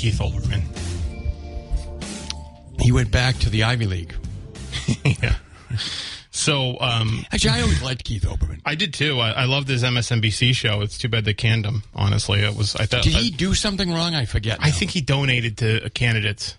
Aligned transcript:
Keith 0.00 0.18
Olbermann? 0.18 0.62
He 2.80 2.90
went 2.90 3.10
back 3.10 3.36
to 3.40 3.50
the 3.50 3.64
Ivy 3.64 3.86
League. 3.86 4.14
yeah. 5.04 5.34
So, 6.30 6.80
um, 6.80 7.26
Actually, 7.30 7.50
I 7.50 7.60
always 7.60 7.82
liked 7.82 8.04
Keith 8.04 8.22
Olbermann. 8.22 8.62
I 8.64 8.76
did 8.76 8.94
too. 8.94 9.18
I, 9.20 9.32
I 9.32 9.44
love 9.44 9.66
this 9.66 9.82
MSNBC 9.82 10.54
show. 10.54 10.80
It's 10.80 10.96
too 10.96 11.10
bad 11.10 11.26
they 11.26 11.34
canned 11.34 11.66
him. 11.66 11.82
Honestly, 11.94 12.40
it 12.40 12.56
was. 12.56 12.74
I 12.76 12.86
thought. 12.86 13.02
Did 13.02 13.12
he 13.12 13.30
do 13.30 13.52
something 13.52 13.92
wrong? 13.92 14.14
I 14.14 14.24
forget. 14.24 14.56
I 14.62 14.70
think 14.70 14.90
he 14.92 15.02
donated 15.02 15.58
to 15.58 15.90
candidates. 15.90 16.56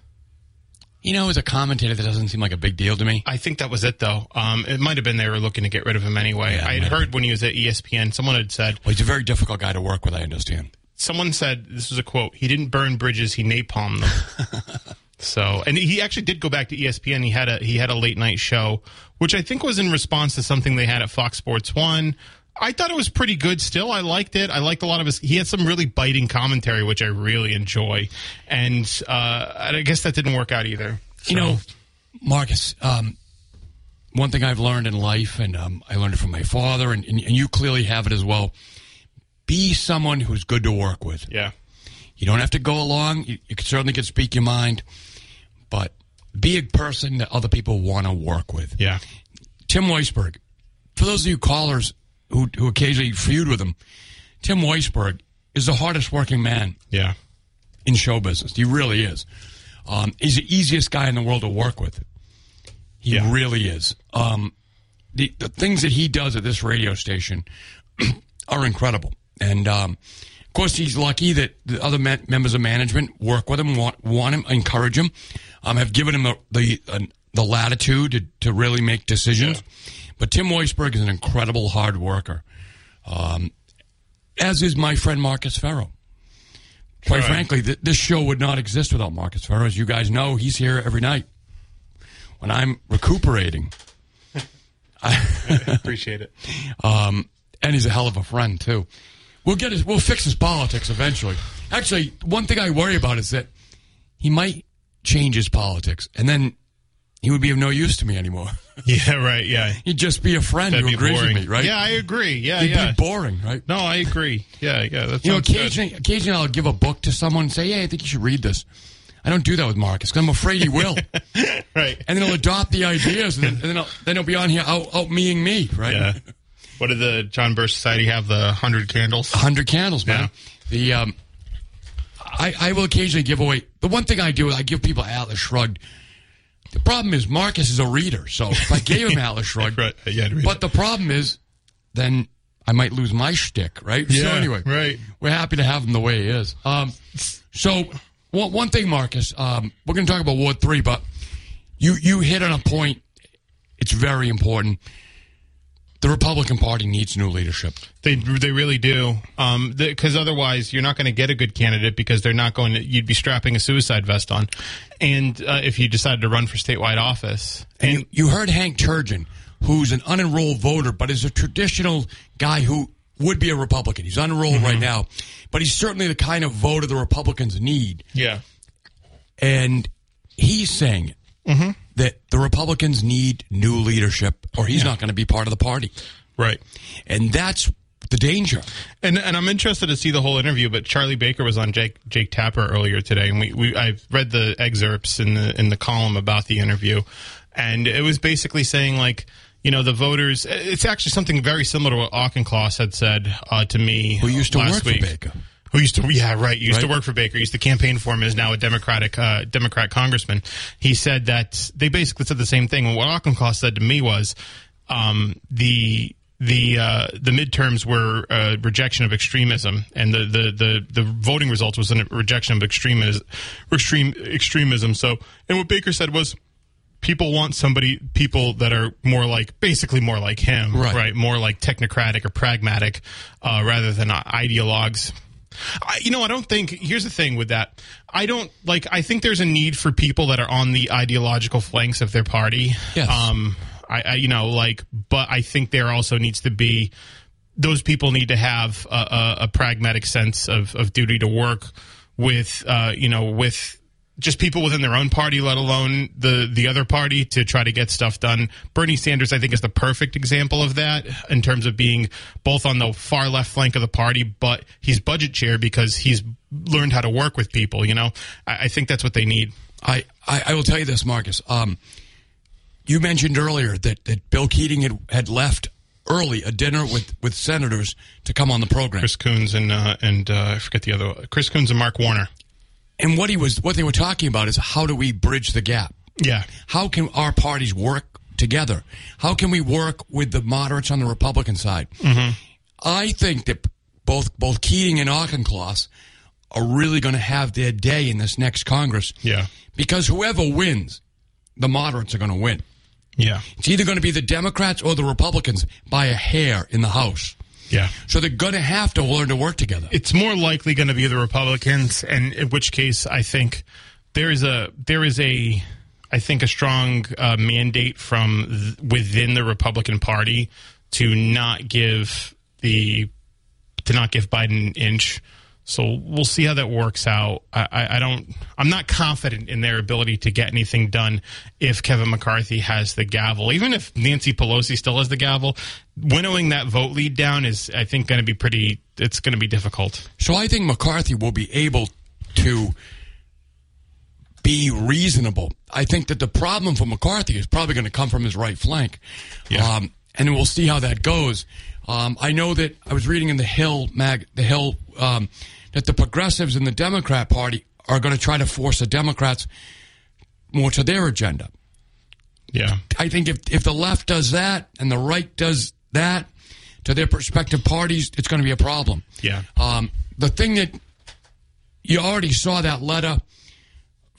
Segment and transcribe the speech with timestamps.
[1.02, 3.24] you know, as a commentator, that doesn't seem like a big deal to me.
[3.26, 4.28] I think that was it, though.
[4.36, 6.58] Um, it might have been they were looking to get rid of him anyway.
[6.58, 9.06] Yeah, I had heard when he was at ESPN, someone had said, Well, he's a
[9.06, 10.14] very difficult guy to work with.
[10.14, 10.78] I understand.
[11.02, 12.36] Someone said this was a quote.
[12.36, 14.96] He didn't burn bridges; he napalmed them.
[15.20, 17.24] so, and he actually did go back to ESPN.
[17.24, 18.82] He had a he had a late night show,
[19.18, 22.16] which I think was in response to something they had at Fox Sports One.
[22.60, 23.62] I thought it was pretty good.
[23.62, 24.50] Still, I liked it.
[24.50, 25.18] I liked a lot of his.
[25.18, 28.10] He had some really biting commentary, which I really enjoy.
[28.48, 31.00] And uh, I guess that didn't work out either.
[31.26, 31.58] You know,
[32.22, 33.18] Marcus, um,
[34.14, 37.06] one thing I've learned in life, and um, I learned it from my father, and,
[37.06, 38.52] and, and you clearly have it as well.
[39.46, 41.26] Be someone who's good to work with.
[41.30, 41.52] yeah,
[42.16, 43.26] You don't have to go along.
[43.26, 44.84] You, you certainly can speak your mind,
[45.70, 45.94] but
[46.40, 48.76] be a person that other people want to work with.
[48.80, 49.00] yeah,
[49.68, 50.38] Tim Weisberg,
[50.96, 51.94] for those of you callers
[52.30, 53.76] who, who occasionally feud with him,
[54.42, 55.20] Tim Weisberg
[55.54, 57.14] is the hardest working man yeah.
[57.86, 58.56] in show business.
[58.56, 59.26] He really is.
[59.88, 62.02] Um, he's the easiest guy in the world to work with.
[63.00, 63.32] He Yeah.
[63.32, 63.96] really is.
[64.14, 64.54] Um,
[65.14, 67.44] the, the things that he does at this radio station
[68.48, 69.12] are incredible.
[69.42, 69.98] And um,
[70.46, 74.02] of course, he's lucky that the other me- members of management work with him, want,
[74.06, 75.12] want him, encourage him,
[75.64, 77.00] um, have given him the the, uh,
[77.34, 79.64] the latitude to, to really make decisions.
[80.20, 82.44] But Tim Weisberg is an incredible hard worker,
[83.06, 83.52] um,
[84.40, 85.92] as is my friend Marcus Ferro.
[87.08, 87.26] Quite Right.
[87.28, 89.66] frankly, th- this show would not exist without Marcus Ferro.
[89.66, 91.26] As you guys know, he's here every night.
[92.38, 93.74] When I'm recuperating,
[95.02, 95.18] I
[95.68, 96.32] Appreciate it.
[96.84, 97.28] um,
[97.64, 98.86] and he's a hell of a friend too.
[99.46, 101.36] We'll get his, we'll fix his politics eventually.
[101.72, 103.48] Actually, one thing I worry about is that
[104.18, 104.66] he might
[105.04, 106.54] change his politics, and then
[107.22, 108.48] he would be of no use to me anymore.
[108.86, 109.46] Yeah, right.
[109.46, 111.36] Yeah, He'd just be a friend that'd who agrees boring.
[111.36, 111.64] with me, right?
[111.64, 112.34] Yeah, I agree.
[112.40, 112.92] Yeah, He'd yeah.
[112.92, 113.62] be boring, right?
[113.68, 114.48] No, I agree.
[114.60, 115.06] Yeah, yeah.
[115.06, 115.56] That You know, sounds good.
[115.58, 118.24] occasionally, occasionally I'll give a book to someone and say, "Hey, I think you should
[118.24, 118.66] read this."
[119.24, 120.96] I don't do that with Marcus because I'm afraid he will,
[121.76, 122.02] Right.
[122.08, 124.50] and then he'll adopt the ideas, and then, and then, I'll, then he'll be on
[124.50, 125.94] here out, out meing me, right?
[125.94, 126.14] Yeah.
[126.82, 128.28] What did the John Birch Society have?
[128.28, 129.32] The hundred candles.
[129.32, 130.22] hundred candles, man.
[130.22, 130.28] Yeah.
[130.72, 131.16] The um,
[132.20, 133.68] I I will occasionally give away.
[133.82, 135.78] The one thing I do is I give people Atlas Shrugged.
[136.72, 139.94] The problem is Marcus is a reader, so if I gave him Atlas Shrugged, Right.
[140.08, 140.30] Yeah.
[140.44, 140.62] But it.
[140.62, 141.38] the problem is
[141.94, 142.28] then
[142.68, 144.10] I might lose my shtick, right?
[144.10, 144.98] so Yeah, anyway, right.
[145.20, 146.56] We're happy to have him the way he is.
[146.66, 146.94] Um,
[147.52, 147.84] so
[148.32, 151.04] one one thing, Marcus, um, we're going to talk about Ward Three, but
[151.78, 153.04] you you hit on a point.
[153.78, 154.80] It's very important.
[156.02, 157.76] The Republican Party needs new leadership.
[158.02, 159.16] they they really do.
[159.38, 162.74] Um, because otherwise you're not going to get a good candidate because they're not going
[162.74, 162.84] to.
[162.84, 164.48] You'd be strapping a suicide vest on,
[165.00, 168.78] and uh, if you decided to run for statewide office, And you, you heard Hank
[168.78, 169.28] Turgeon,
[169.64, 172.06] who's an unenrolled voter, but is a traditional
[172.40, 174.04] guy who would be a Republican.
[174.06, 175.06] He's unenrolled right now,
[175.52, 178.04] but he's certainly the kind of voter the Republicans need.
[178.14, 178.40] yeah,
[179.38, 179.88] And
[180.36, 181.14] he's saying
[181.96, 185.64] that the Republicans need new leadership, or he's not going to be part of the
[185.64, 185.92] party.
[186.38, 186.62] right.
[187.06, 187.72] And that's
[188.10, 188.62] the danger.
[189.02, 190.70] And and I'm interested to see the whole interview.
[190.70, 194.32] But Charlie Baker was on Jake Jake Tapper earlier today, and we, we I've read
[194.32, 197.02] the excerpts in the in the column about the interview,
[197.56, 199.26] and it was basically saying like.
[199.64, 200.48] You know the voters.
[200.50, 204.18] It's actually something very similar to what Auchincloss had said uh, to me.
[204.18, 205.06] Who used to last work week.
[205.06, 205.32] for Baker.
[205.72, 206.14] Who used to?
[206.14, 206.58] Yeah, right.
[206.58, 207.38] Used to work for Baker.
[207.38, 208.24] Used to campaign for him.
[208.24, 210.44] Is now a Democratic uh, Democrat congressman.
[210.80, 212.86] He said that they basically said the same thing.
[212.86, 214.36] And what Auchincloss said to me was
[214.90, 220.88] um, the the uh, the midterms were a rejection of extremism, and the, the, the,
[220.92, 223.22] the voting results was a rejection of extremism,
[223.72, 224.96] extreme extremism.
[224.96, 225.18] So,
[225.48, 226.36] and what Baker said was,
[227.00, 231.16] people want somebody, people that are more like, basically more like him, Right.
[231.16, 233.02] More like technocratic or pragmatic,
[233.44, 235.14] uh, rather than ideologues.
[235.82, 236.70] I, you know, I don't think.
[236.70, 237.82] Here's the thing with that.
[238.10, 238.88] I don't like.
[238.92, 242.24] I think there's a need for people that are on the ideological flanks of their
[242.24, 242.72] party.
[242.96, 243.10] Yes.
[243.10, 243.56] Um.
[243.90, 244.14] I, I.
[244.16, 246.92] You know, like, but I think there also needs to be.
[247.58, 251.66] Those people need to have a, a, a pragmatic sense of, of duty to work
[252.18, 252.64] with.
[252.66, 252.94] Uh.
[252.96, 253.81] You know, with
[254.22, 257.72] just people within their own party, let alone the the other party, to try to
[257.72, 258.50] get stuff done.
[258.74, 262.10] Bernie Sanders, I think, is the perfect example of that in terms of being
[262.44, 266.24] both on the far left flank of the party, but he's budget chair because he's
[266.52, 267.84] learned how to work with people.
[267.84, 268.12] You know,
[268.48, 269.52] I, I think that's what they need.
[269.84, 271.42] I, I, I will tell you this, Marcus.
[271.48, 271.78] Um,
[272.86, 275.70] you mentioned earlier that, that Bill Keating had, had left
[276.10, 277.96] early a dinner with, with senators
[278.26, 279.02] to come on the program.
[279.02, 282.28] Chris Coons and uh, and uh, I forget the other Chris Coons and Mark Warner.
[283.02, 285.62] And what he was what they were talking about is how do we bridge the
[285.62, 285.94] gap?
[286.24, 288.06] Yeah, How can our parties work
[288.38, 288.84] together?
[289.18, 291.88] How can we work with the moderates on the Republican side?
[292.00, 292.32] Mm-hmm.
[292.84, 293.66] I think that
[294.06, 295.88] both both Keating and Auchincloss
[296.52, 299.14] are really going to have their day in this next Congress.
[299.22, 299.48] Yeah.
[299.76, 301.02] Because whoever wins,
[301.58, 302.62] the moderates are going to win.
[303.18, 306.82] yeah, It's either going to be the Democrats or the Republicans by a hair in
[306.82, 307.36] the House.
[307.72, 307.90] Yeah.
[308.08, 309.88] So they're going to have to learn to work together.
[309.92, 313.64] It's more likely going to be the Republicans, and in which case, I think
[314.14, 315.64] there is a there is a
[316.12, 320.50] I think a strong uh, mandate from th- within the Republican Party
[320.92, 323.10] to not give the
[323.86, 325.22] to not give Biden an inch.
[325.72, 327.44] So we'll see how that works out.
[327.54, 328.28] I, I, I don't.
[328.58, 331.22] I'm not confident in their ability to get anything done
[331.62, 333.54] if Kevin McCarthy has the gavel.
[333.54, 335.56] Even if Nancy Pelosi still has the gavel,
[335.96, 338.82] winnowing that vote lead down is, I think, going to be pretty.
[338.98, 340.10] It's going to be difficult.
[340.20, 341.88] So I think McCarthy will be able
[342.36, 342.70] to
[344.44, 345.54] be reasonable.
[345.72, 348.58] I think that the problem for McCarthy is probably going to come from his right
[348.58, 349.00] flank.
[349.50, 349.66] Yeah.
[349.66, 351.46] Um, and we'll see how that goes.
[351.88, 355.30] Um, I know that I was reading in the Hill mag, the Hill, um,
[355.74, 359.48] that the progressives in the Democrat Party are going to try to force the Democrats
[360.54, 361.50] more to their agenda.
[362.52, 362.78] Yeah.
[363.00, 366.28] I think if if the left does that and the right does that
[366.84, 369.04] to their respective parties, it's going to be a problem.
[369.22, 369.44] Yeah.
[369.58, 370.74] Um, the thing that
[371.84, 373.20] you already saw that letter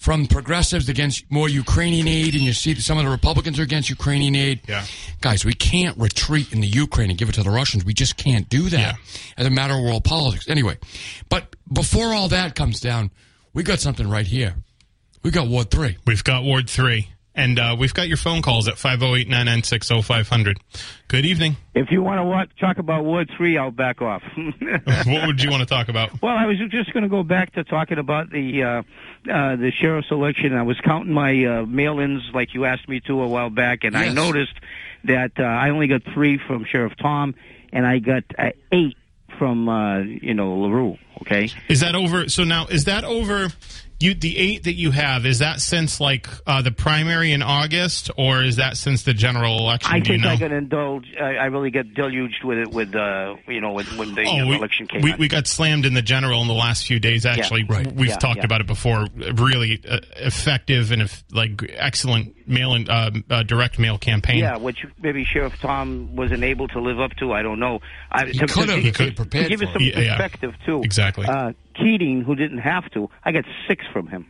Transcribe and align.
from 0.02 0.26
progressives 0.26 0.88
against 0.88 1.30
more 1.30 1.48
Ukrainian 1.48 2.08
aid, 2.08 2.34
and 2.34 2.42
you 2.42 2.52
see 2.52 2.74
some 2.74 2.98
of 2.98 3.04
the 3.04 3.10
Republicans 3.10 3.60
are 3.60 3.62
against 3.62 3.88
Ukrainian 3.88 4.34
aid. 4.34 4.60
Yeah. 4.68 4.84
Guys, 5.20 5.44
we 5.44 5.52
can't 5.52 5.96
retreat 5.96 6.52
in 6.52 6.60
the 6.60 6.66
Ukraine 6.66 7.08
and 7.08 7.16
give 7.16 7.28
it 7.28 7.36
to 7.36 7.44
the 7.44 7.50
Russians. 7.52 7.84
We 7.84 7.94
just 7.94 8.16
can't 8.16 8.48
do 8.48 8.68
that 8.70 8.80
Yeah. 8.80 8.94
as 9.36 9.46
a 9.46 9.50
matter 9.50 9.74
of 9.74 9.80
world 9.84 10.02
politics. 10.02 10.48
Anyway, 10.48 10.76
but 11.28 11.54
before 11.72 12.12
all 12.12 12.26
that 12.30 12.56
comes 12.56 12.80
down, 12.80 13.12
we 13.54 13.62
got 13.62 13.78
something 13.78 14.08
right 14.08 14.26
here. 14.26 14.56
We 15.22 15.30
got 15.30 15.46
Ward 15.46 15.70
3. 15.70 15.98
We've 16.04 16.24
got 16.24 16.42
Ward 16.42 16.68
3. 16.68 17.06
And 17.34 17.58
uh, 17.58 17.76
we've 17.78 17.94
got 17.94 18.08
your 18.08 18.18
phone 18.18 18.42
calls 18.42 18.68
at 18.68 18.76
508 18.76 19.26
996 19.26 19.88
0500. 20.06 20.58
Good 21.08 21.24
evening. 21.24 21.56
If 21.74 21.90
you 21.90 22.02
want 22.02 22.18
to 22.18 22.24
watch, 22.24 22.50
talk 22.60 22.76
about 22.76 23.04
Ward 23.04 23.30
3, 23.36 23.56
I'll 23.56 23.70
back 23.70 24.02
off. 24.02 24.22
what 24.36 25.26
would 25.26 25.42
you 25.42 25.50
want 25.50 25.60
to 25.62 25.66
talk 25.66 25.88
about? 25.88 26.20
well, 26.20 26.36
I 26.36 26.44
was 26.44 26.58
just 26.70 26.92
going 26.92 27.04
to 27.04 27.08
go 27.08 27.22
back 27.22 27.54
to 27.54 27.64
talking 27.64 27.98
about 27.98 28.30
the 28.30 28.62
uh, 28.62 28.82
uh, 29.32 29.56
the 29.56 29.70
sheriff's 29.70 30.10
election. 30.10 30.54
I 30.54 30.62
was 30.62 30.78
counting 30.80 31.12
my 31.12 31.44
uh, 31.44 31.66
mail-ins 31.66 32.22
like 32.34 32.52
you 32.52 32.66
asked 32.66 32.88
me 32.88 33.00
to 33.06 33.22
a 33.22 33.26
while 33.26 33.50
back, 33.50 33.84
and 33.84 33.96
I 33.96 34.10
noticed 34.12 34.54
that 35.04 35.32
uh, 35.38 35.42
I 35.42 35.70
only 35.70 35.86
got 35.86 36.02
three 36.12 36.38
from 36.38 36.64
Sheriff 36.64 36.92
Tom, 37.00 37.34
and 37.72 37.86
I 37.86 37.98
got 37.98 38.24
uh, 38.38 38.50
eight 38.70 38.96
from, 39.38 39.68
uh, 39.68 39.98
you 40.00 40.34
know, 40.34 40.56
Heroux, 40.56 40.98
okay? 41.22 41.50
Is 41.68 41.80
that 41.80 41.94
over? 41.94 42.28
So 42.28 42.44
now, 42.44 42.66
is 42.66 42.84
that 42.84 43.04
over? 43.04 43.48
You 44.02 44.14
the 44.14 44.36
eight 44.36 44.64
that 44.64 44.74
you 44.74 44.90
have 44.90 45.24
is 45.26 45.38
that 45.38 45.60
since 45.60 46.00
like 46.00 46.26
uh, 46.46 46.62
the 46.62 46.72
primary 46.72 47.32
in 47.32 47.42
August, 47.42 48.10
or 48.16 48.42
is 48.42 48.56
that 48.56 48.76
since 48.76 49.02
the 49.04 49.14
general 49.14 49.58
election? 49.58 49.92
I 49.94 50.00
Do 50.00 50.12
you 50.12 50.18
think 50.18 50.22
know? 50.24 50.30
I 50.30 50.36
got 50.36 50.52
indulged. 50.52 51.16
I, 51.20 51.36
I 51.36 51.44
really 51.46 51.70
got 51.70 51.86
deluged 51.94 52.42
with 52.44 52.58
it 52.58 52.70
with 52.72 52.94
uh, 52.94 53.36
you 53.48 53.60
know 53.60 53.72
when, 53.72 53.86
when 53.96 54.14
the 54.14 54.22
uh, 54.22 54.30
Oh, 54.42 54.46
we, 54.48 54.56
election 54.56 54.86
came. 54.86 55.02
we, 55.02 55.12
on. 55.12 55.18
we 55.18 55.28
got 55.28 55.46
slammed 55.46 55.86
in 55.86 55.94
the 55.94 56.02
general 56.02 56.42
in 56.42 56.48
the 56.48 56.54
last 56.54 56.86
few 56.86 56.98
days. 57.00 57.24
Actually, 57.26 57.64
right. 57.64 57.90
we've 57.92 58.08
Yeah, 58.08 58.16
talked 58.16 58.38
yeah. 58.38 58.44
about 58.44 58.60
it 58.60 58.66
before. 58.66 59.06
Really 59.34 59.80
uh, 59.88 60.00
effective 60.16 60.90
and 60.92 61.02
eff- 61.02 61.24
like 61.32 61.62
excellent 61.74 62.48
mail 62.48 62.74
and 62.74 62.88
uh, 62.88 63.10
uh, 63.30 63.42
direct 63.44 63.78
mail 63.78 63.98
campaign. 63.98 64.38
Yeah, 64.38 64.56
which 64.56 64.84
maybe 65.00 65.24
Sheriff 65.24 65.54
Tom 65.60 66.16
wasn't 66.16 66.42
able 66.42 66.66
to 66.68 66.80
live 66.80 66.98
up 67.00 67.12
to. 67.18 67.32
I 67.32 67.42
don't 67.42 67.60
know. 67.60 67.80
I, 68.10 68.26
He 68.26 68.32
to- 68.38 68.46
could 68.46 68.66
to- 68.66 68.72
have. 68.72 68.78
He 68.80 68.82
He 68.86 68.90
could 68.90 68.94
could. 68.96 69.06
have 69.08 69.16
prepared 69.16 69.48
give 69.48 69.62
us 69.62 69.68
some 69.72 69.82
Yeah, 69.82 70.00
yeah. 70.00 70.16
perspective 70.16 70.54
too. 70.66 70.80
Exactly. 70.82 71.26
Uh, 71.74 71.82
Keating, 71.82 72.22
who 72.22 72.34
didn't 72.34 72.58
have 72.58 72.90
to, 72.92 73.08
I 73.24 73.32
got 73.32 73.44
six 73.68 73.84
from 73.92 74.06
him. 74.06 74.26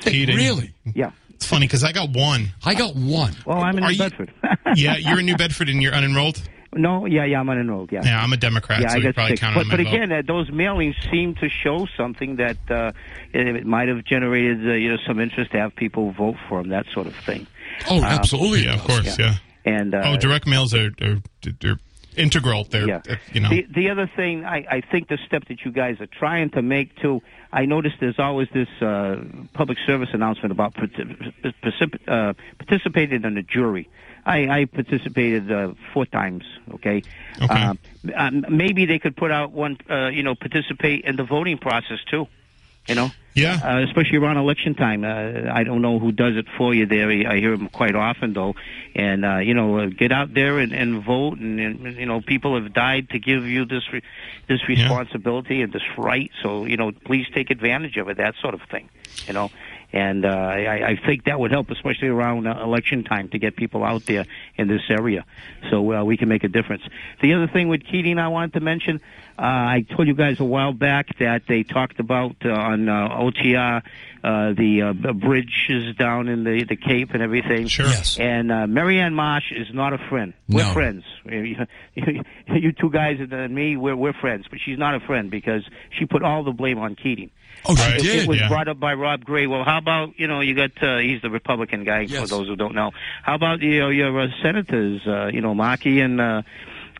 Keating. 0.00 0.36
Really? 0.36 0.74
Yeah. 0.94 1.10
It's 1.30 1.46
funny 1.46 1.66
because 1.66 1.82
I 1.84 1.92
got 1.92 2.10
one. 2.10 2.50
I 2.64 2.74
got 2.74 2.94
one. 2.94 3.34
Well, 3.46 3.60
I'm 3.60 3.76
in 3.78 3.84
Are 3.84 3.88
New 3.88 3.94
you- 3.94 3.98
Bedford. 3.98 4.32
Yeah, 4.76 4.96
you're 4.96 5.20
in 5.20 5.26
New 5.26 5.36
Bedford 5.36 5.68
and 5.68 5.80
you're 5.82 5.92
unenrolled. 5.92 6.42
no, 6.74 7.06
yeah, 7.06 7.24
yeah, 7.24 7.38
I'm 7.38 7.46
unenrolled. 7.46 7.92
Yeah. 7.92 8.00
Yeah, 8.04 8.20
I'm 8.20 8.32
a 8.32 8.36
Democrat, 8.36 8.80
Yeah, 8.80 8.88
so 8.88 8.94
I 8.94 8.96
you 8.98 9.02
got 9.04 9.14
probably 9.14 9.30
six. 9.36 9.40
count 9.40 9.54
But, 9.54 9.60
on 9.66 9.70
but 9.70 9.78
my 9.78 9.84
vote. 9.84 9.94
again, 9.94 10.12
uh, 10.12 10.22
those 10.26 10.50
mailings 10.50 10.94
seem 11.12 11.34
to 11.36 11.48
show 11.48 11.86
something 11.96 12.36
that 12.36 12.56
uh, 12.68 12.90
it, 13.32 13.46
it 13.46 13.66
might 13.66 13.86
have 13.88 14.04
generated 14.04 14.68
uh, 14.68 14.72
you 14.72 14.90
know 14.90 14.96
some 15.06 15.20
interest 15.20 15.52
to 15.52 15.58
have 15.60 15.76
people 15.76 16.10
vote 16.12 16.34
for 16.48 16.58
him, 16.60 16.70
that 16.70 16.86
sort 16.92 17.06
of 17.06 17.14
thing. 17.24 17.46
Oh, 17.88 18.02
absolutely. 18.02 18.64
yeah, 18.64 18.74
of 18.74 18.84
does. 18.84 19.00
course, 19.02 19.18
yeah. 19.18 19.34
And 19.64 19.94
uh, 19.94 20.02
Oh, 20.06 20.16
direct 20.16 20.46
mails 20.48 20.74
are, 20.74 20.90
are, 21.00 21.18
are 21.64 21.78
integral. 22.16 22.64
They're 22.64 22.88
Yeah. 22.88 23.02
uh, 23.08 23.16
you 23.32 23.40
know. 23.40 23.48
The, 23.48 23.66
the 23.74 23.90
other 23.90 24.06
thing, 24.06 24.44
I, 24.44 24.66
I 24.70 24.80
think 24.80 25.08
the 25.08 25.18
step 25.26 25.46
that 25.48 25.64
you 25.64 25.72
guys 25.72 26.00
are 26.00 26.06
trying 26.06 26.50
to 26.50 26.62
make 26.62 26.96
too, 26.96 27.22
I 27.52 27.66
noticed 27.66 27.96
there's 28.00 28.18
always 28.18 28.48
this 28.52 28.68
uh, 28.80 29.22
public 29.52 29.78
service 29.86 30.10
announcement 30.12 30.52
about 30.52 30.74
partic- 30.74 31.32
particip- 31.42 32.00
uh, 32.08 32.34
participating 32.58 33.24
in 33.24 33.36
a 33.36 33.42
jury. 33.42 33.88
I, 34.26 34.48
I 34.60 34.64
participated 34.64 35.52
uh, 35.52 35.74
four 35.92 36.06
times. 36.06 36.44
Okay. 36.74 37.02
Okay. 37.42 37.62
Um, 37.62 37.78
um, 38.14 38.46
maybe 38.48 38.86
they 38.86 38.98
could 38.98 39.16
put 39.16 39.30
out 39.30 39.52
one. 39.52 39.76
Uh, 39.88 40.08
you 40.08 40.22
know, 40.22 40.34
participate 40.34 41.04
in 41.04 41.16
the 41.16 41.24
voting 41.24 41.58
process 41.58 41.98
too. 42.10 42.26
You 42.88 42.94
know. 42.94 43.10
Yeah. 43.34 43.60
Uh, 43.62 43.82
especially 43.84 44.18
around 44.18 44.36
election 44.36 44.74
time. 44.74 45.04
Uh, 45.04 45.52
I 45.52 45.64
don't 45.64 45.82
know 45.82 45.98
who 45.98 46.12
does 46.12 46.36
it 46.36 46.46
for 46.56 46.72
you 46.72 46.86
there. 46.86 47.10
I 47.10 47.38
hear 47.38 47.56
them 47.56 47.68
quite 47.68 47.96
often 47.96 48.32
though. 48.32 48.54
And 48.94 49.24
uh, 49.24 49.38
you 49.38 49.54
know, 49.54 49.78
uh, 49.78 49.86
get 49.86 50.12
out 50.12 50.32
there 50.34 50.58
and, 50.58 50.72
and 50.72 51.04
vote. 51.04 51.38
And, 51.38 51.58
and 51.58 51.96
you 51.96 52.06
know, 52.06 52.20
people 52.20 52.60
have 52.60 52.72
died 52.72 53.10
to 53.10 53.18
give 53.18 53.44
you 53.44 53.64
this 53.64 53.82
re- 53.92 54.02
this 54.48 54.66
responsibility 54.68 55.62
and 55.62 55.72
this 55.72 55.82
right. 55.98 56.30
So 56.42 56.64
you 56.64 56.76
know, 56.76 56.92
please 56.92 57.26
take 57.34 57.50
advantage 57.50 57.96
of 57.96 58.08
it. 58.08 58.18
That 58.18 58.34
sort 58.40 58.54
of 58.54 58.62
thing. 58.70 58.88
You 59.26 59.32
know. 59.34 59.50
And 59.94 60.24
uh, 60.24 60.28
I, 60.28 60.88
I 60.88 60.96
think 61.06 61.26
that 61.26 61.38
would 61.38 61.52
help, 61.52 61.70
especially 61.70 62.08
around 62.08 62.48
uh, 62.48 62.60
election 62.64 63.04
time, 63.04 63.28
to 63.28 63.38
get 63.38 63.54
people 63.54 63.84
out 63.84 64.04
there 64.06 64.26
in 64.56 64.66
this 64.66 64.82
area, 64.90 65.24
so 65.70 65.92
uh, 65.92 66.02
we 66.02 66.16
can 66.16 66.28
make 66.28 66.42
a 66.42 66.48
difference. 66.48 66.82
The 67.22 67.34
other 67.34 67.46
thing 67.46 67.68
with 67.68 67.84
Keating, 67.84 68.18
I 68.18 68.26
wanted 68.26 68.54
to 68.54 68.60
mention, 68.60 69.00
uh, 69.38 69.42
I 69.42 69.86
told 69.94 70.08
you 70.08 70.14
guys 70.14 70.40
a 70.40 70.44
while 70.44 70.72
back 70.72 71.16
that 71.20 71.42
they 71.46 71.62
talked 71.62 72.00
about 72.00 72.34
uh, 72.44 72.50
on 72.50 72.88
uh, 72.88 73.08
OTR 73.08 73.82
uh, 74.24 74.52
the 74.54 74.82
uh, 74.82 75.12
bridges 75.12 75.94
down 75.96 76.26
in 76.28 76.42
the 76.42 76.64
the 76.64 76.76
Cape 76.76 77.10
and 77.12 77.22
everything. 77.22 77.68
Sure. 77.68 77.86
Yes. 77.86 78.18
And 78.18 78.50
uh, 78.50 78.66
Marianne 78.66 79.14
Marsh 79.14 79.52
is 79.52 79.68
not 79.72 79.92
a 79.92 79.98
friend. 80.08 80.32
We're 80.48 80.64
No. 80.64 80.72
friends. 80.72 81.04
you 81.26 82.72
two 82.72 82.90
guys 82.90 83.18
and 83.20 83.54
me, 83.54 83.76
we're 83.76 83.94
we're 83.96 84.12
friends, 84.14 84.46
but 84.50 84.58
she's 84.64 84.78
not 84.78 84.94
a 84.94 85.00
friend 85.00 85.30
because 85.30 85.62
she 85.96 86.06
put 86.06 86.22
all 86.22 86.42
the 86.42 86.52
blame 86.52 86.78
on 86.78 86.96
Keating. 86.96 87.30
Oh, 87.66 87.74
she. 87.74 87.82
It, 87.96 88.02
did. 88.02 88.22
it 88.24 88.28
was 88.28 88.40
yeah. 88.40 88.48
brought 88.48 88.68
up 88.68 88.78
by 88.78 88.94
Rob 88.94 89.24
Gray. 89.24 89.46
Well, 89.46 89.64
how 89.64 89.78
about 89.78 90.18
you 90.18 90.26
know 90.26 90.40
you 90.40 90.54
got 90.54 90.70
uh, 90.82 90.98
he's 90.98 91.22
the 91.22 91.30
Republican 91.30 91.84
guy 91.84 92.00
Yes. 92.02 92.20
for 92.22 92.26
those 92.28 92.46
who 92.48 92.56
don't 92.56 92.74
know. 92.74 92.90
How 93.22 93.34
about 93.34 93.60
you 93.60 93.80
know, 93.80 93.88
your 93.88 94.18
uh, 94.20 94.26
senators? 94.42 95.02
Uh, 95.06 95.26
you 95.32 95.40
know 95.40 95.54
Markey 95.54 96.00
and 96.00 96.20
uh, 96.20 96.42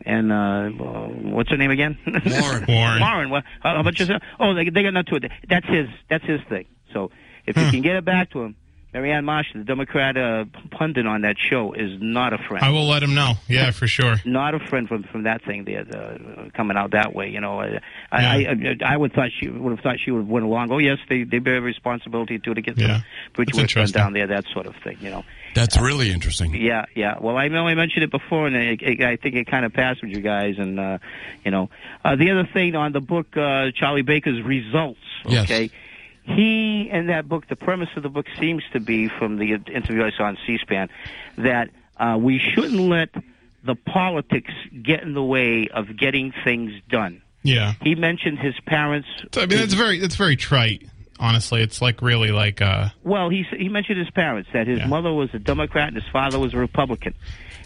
and 0.05 0.31
uh, 0.31 0.35
uh, 0.35 1.07
what's 1.07 1.49
her 1.49 1.57
name 1.57 1.71
again? 1.71 1.97
Warren. 2.05 2.65
Warren. 2.67 2.99
Warren. 3.01 3.29
Well, 3.29 3.41
how 3.61 3.75
how 3.75 3.79
about 3.81 3.99
yourself? 3.99 4.21
Oh, 4.39 4.53
they, 4.53 4.69
they 4.69 4.83
got 4.83 4.93
nothing 4.93 5.19
to 5.21 5.25
it. 5.27 5.31
That's 5.49 5.67
his. 5.67 5.87
That's 6.09 6.25
his 6.25 6.41
thing. 6.49 6.65
So 6.93 7.11
If 7.45 7.57
you 7.57 7.69
can 7.69 7.81
get 7.81 7.95
it 7.97 8.05
back 8.05 8.31
to 8.31 8.41
him, 8.41 8.55
Marianne 8.95 9.25
Marshall, 9.25 9.59
the 9.59 9.65
Democrat 9.65 10.15
uh, 10.15 10.45
pundit 10.71 11.05
on 11.05 11.23
that 11.23 11.35
show, 11.37 11.73
is 11.73 11.99
not 11.99 12.31
a 12.31 12.37
friend. 12.37 12.63
I 12.63 12.69
will 12.69 12.87
let 12.87 13.03
him 13.03 13.13
know. 13.13 13.33
Yeah, 13.49 13.71
for 13.71 13.87
sure. 13.87 14.15
not 14.23 14.55
a 14.55 14.59
friend 14.59 14.87
from 14.87 15.03
from 15.03 15.23
that 15.23 15.43
thing 15.43 15.65
there, 15.65 15.81
uh, 15.81 16.49
coming 16.55 16.77
out 16.77 16.91
that 16.91 17.13
way. 17.13 17.29
You 17.29 17.41
know, 17.41 17.59
I, 17.59 17.81
I, 18.09 18.35
I 18.47 18.77
I 18.93 18.95
would 18.95 19.11
thought 19.11 19.31
she 19.37 19.49
would 19.49 19.71
have 19.71 19.81
thought 19.81 19.99
she 19.99 20.11
would 20.11 20.19
have 20.19 20.29
went 20.29 20.45
along. 20.45 20.71
Oh 20.71 20.77
yes, 20.77 20.99
they 21.09 21.23
they 21.23 21.39
bear 21.39 21.59
responsibility 21.59 22.39
too 22.39 22.53
to 22.53 22.61
get 22.61 22.77
Yeah. 22.77 22.87
some 22.87 23.03
bridge 23.33 23.73
That's 23.73 23.91
done 23.91 24.03
down 24.05 24.13
there, 24.13 24.27
that 24.27 24.45
sort 24.53 24.65
of 24.65 24.75
thing. 24.77 24.97
You 25.01 25.09
know. 25.09 25.25
That's 25.55 25.77
really 25.77 26.11
interesting. 26.11 26.53
Yeah, 26.53 26.85
yeah. 26.95 27.17
Well, 27.19 27.37
I 27.37 27.49
know 27.49 27.67
I 27.67 27.75
mentioned 27.75 28.03
it 28.03 28.11
before, 28.11 28.47
and 28.47 28.55
it, 28.55 28.81
it, 28.81 29.01
I 29.01 29.15
think 29.17 29.35
it 29.35 29.47
kind 29.47 29.65
of 29.65 29.71
passed 29.73 30.01
with 30.01 30.11
you 30.11 30.21
guys. 30.21 30.55
And 30.57 30.79
uh, 30.79 30.97
you 31.43 31.51
know, 31.51 31.69
uh, 32.03 32.15
the 32.15 32.31
other 32.31 32.47
thing 32.53 32.75
on 32.75 32.93
the 32.93 33.01
book, 33.01 33.35
uh, 33.35 33.71
Charlie 33.73 34.03
Baker's 34.03 34.41
results. 34.41 34.99
Yes. 35.27 35.49
He 36.25 36.89
in 36.91 37.07
that 37.07 37.29
book, 37.29 37.47
the 37.47 37.55
premise 37.55 37.89
of 37.95 38.03
the 38.03 38.09
book 38.09 38.25
seems 38.39 38.63
to 38.73 38.79
be 38.79 39.07
from 39.07 39.37
the 39.37 39.53
interview 39.53 40.03
I 40.03 40.11
saw 40.11 40.23
on 40.25 40.37
C-SPAN 40.47 40.89
that 41.37 41.69
uh, 41.97 42.17
we 42.19 42.39
shouldn't 42.39 42.79
let 42.79 43.09
the 43.63 43.75
politics 43.75 44.51
get 44.83 45.03
in 45.03 45.13
the 45.13 45.23
way 45.23 45.67
of 45.67 45.95
getting 45.97 46.33
things 46.43 46.71
done. 46.89 47.21
Yeah. 47.43 47.73
He 47.81 47.93
mentioned 47.95 48.39
his 48.39 48.55
parents. 48.65 49.07
So, 49.33 49.41
I 49.41 49.45
mean, 49.45 49.59
that's 49.59 49.73
very 49.75 49.99
that's 49.99 50.15
very 50.15 50.35
trite. 50.35 50.87
Honestly, 51.19 51.61
it's 51.61 51.81
like 51.81 52.01
really 52.01 52.31
like 52.31 52.61
uh, 52.61 52.89
Well, 53.03 53.29
he 53.29 53.45
he 53.55 53.69
mentioned 53.69 53.99
his 53.99 54.09
parents 54.09 54.49
that 54.53 54.67
his 54.67 54.79
Yeah. 54.79 54.87
mother 54.87 55.13
was 55.13 55.29
a 55.33 55.39
Democrat 55.39 55.87
and 55.89 55.95
his 55.95 56.11
father 56.11 56.39
was 56.39 56.53
a 56.53 56.57
Republican, 56.57 57.13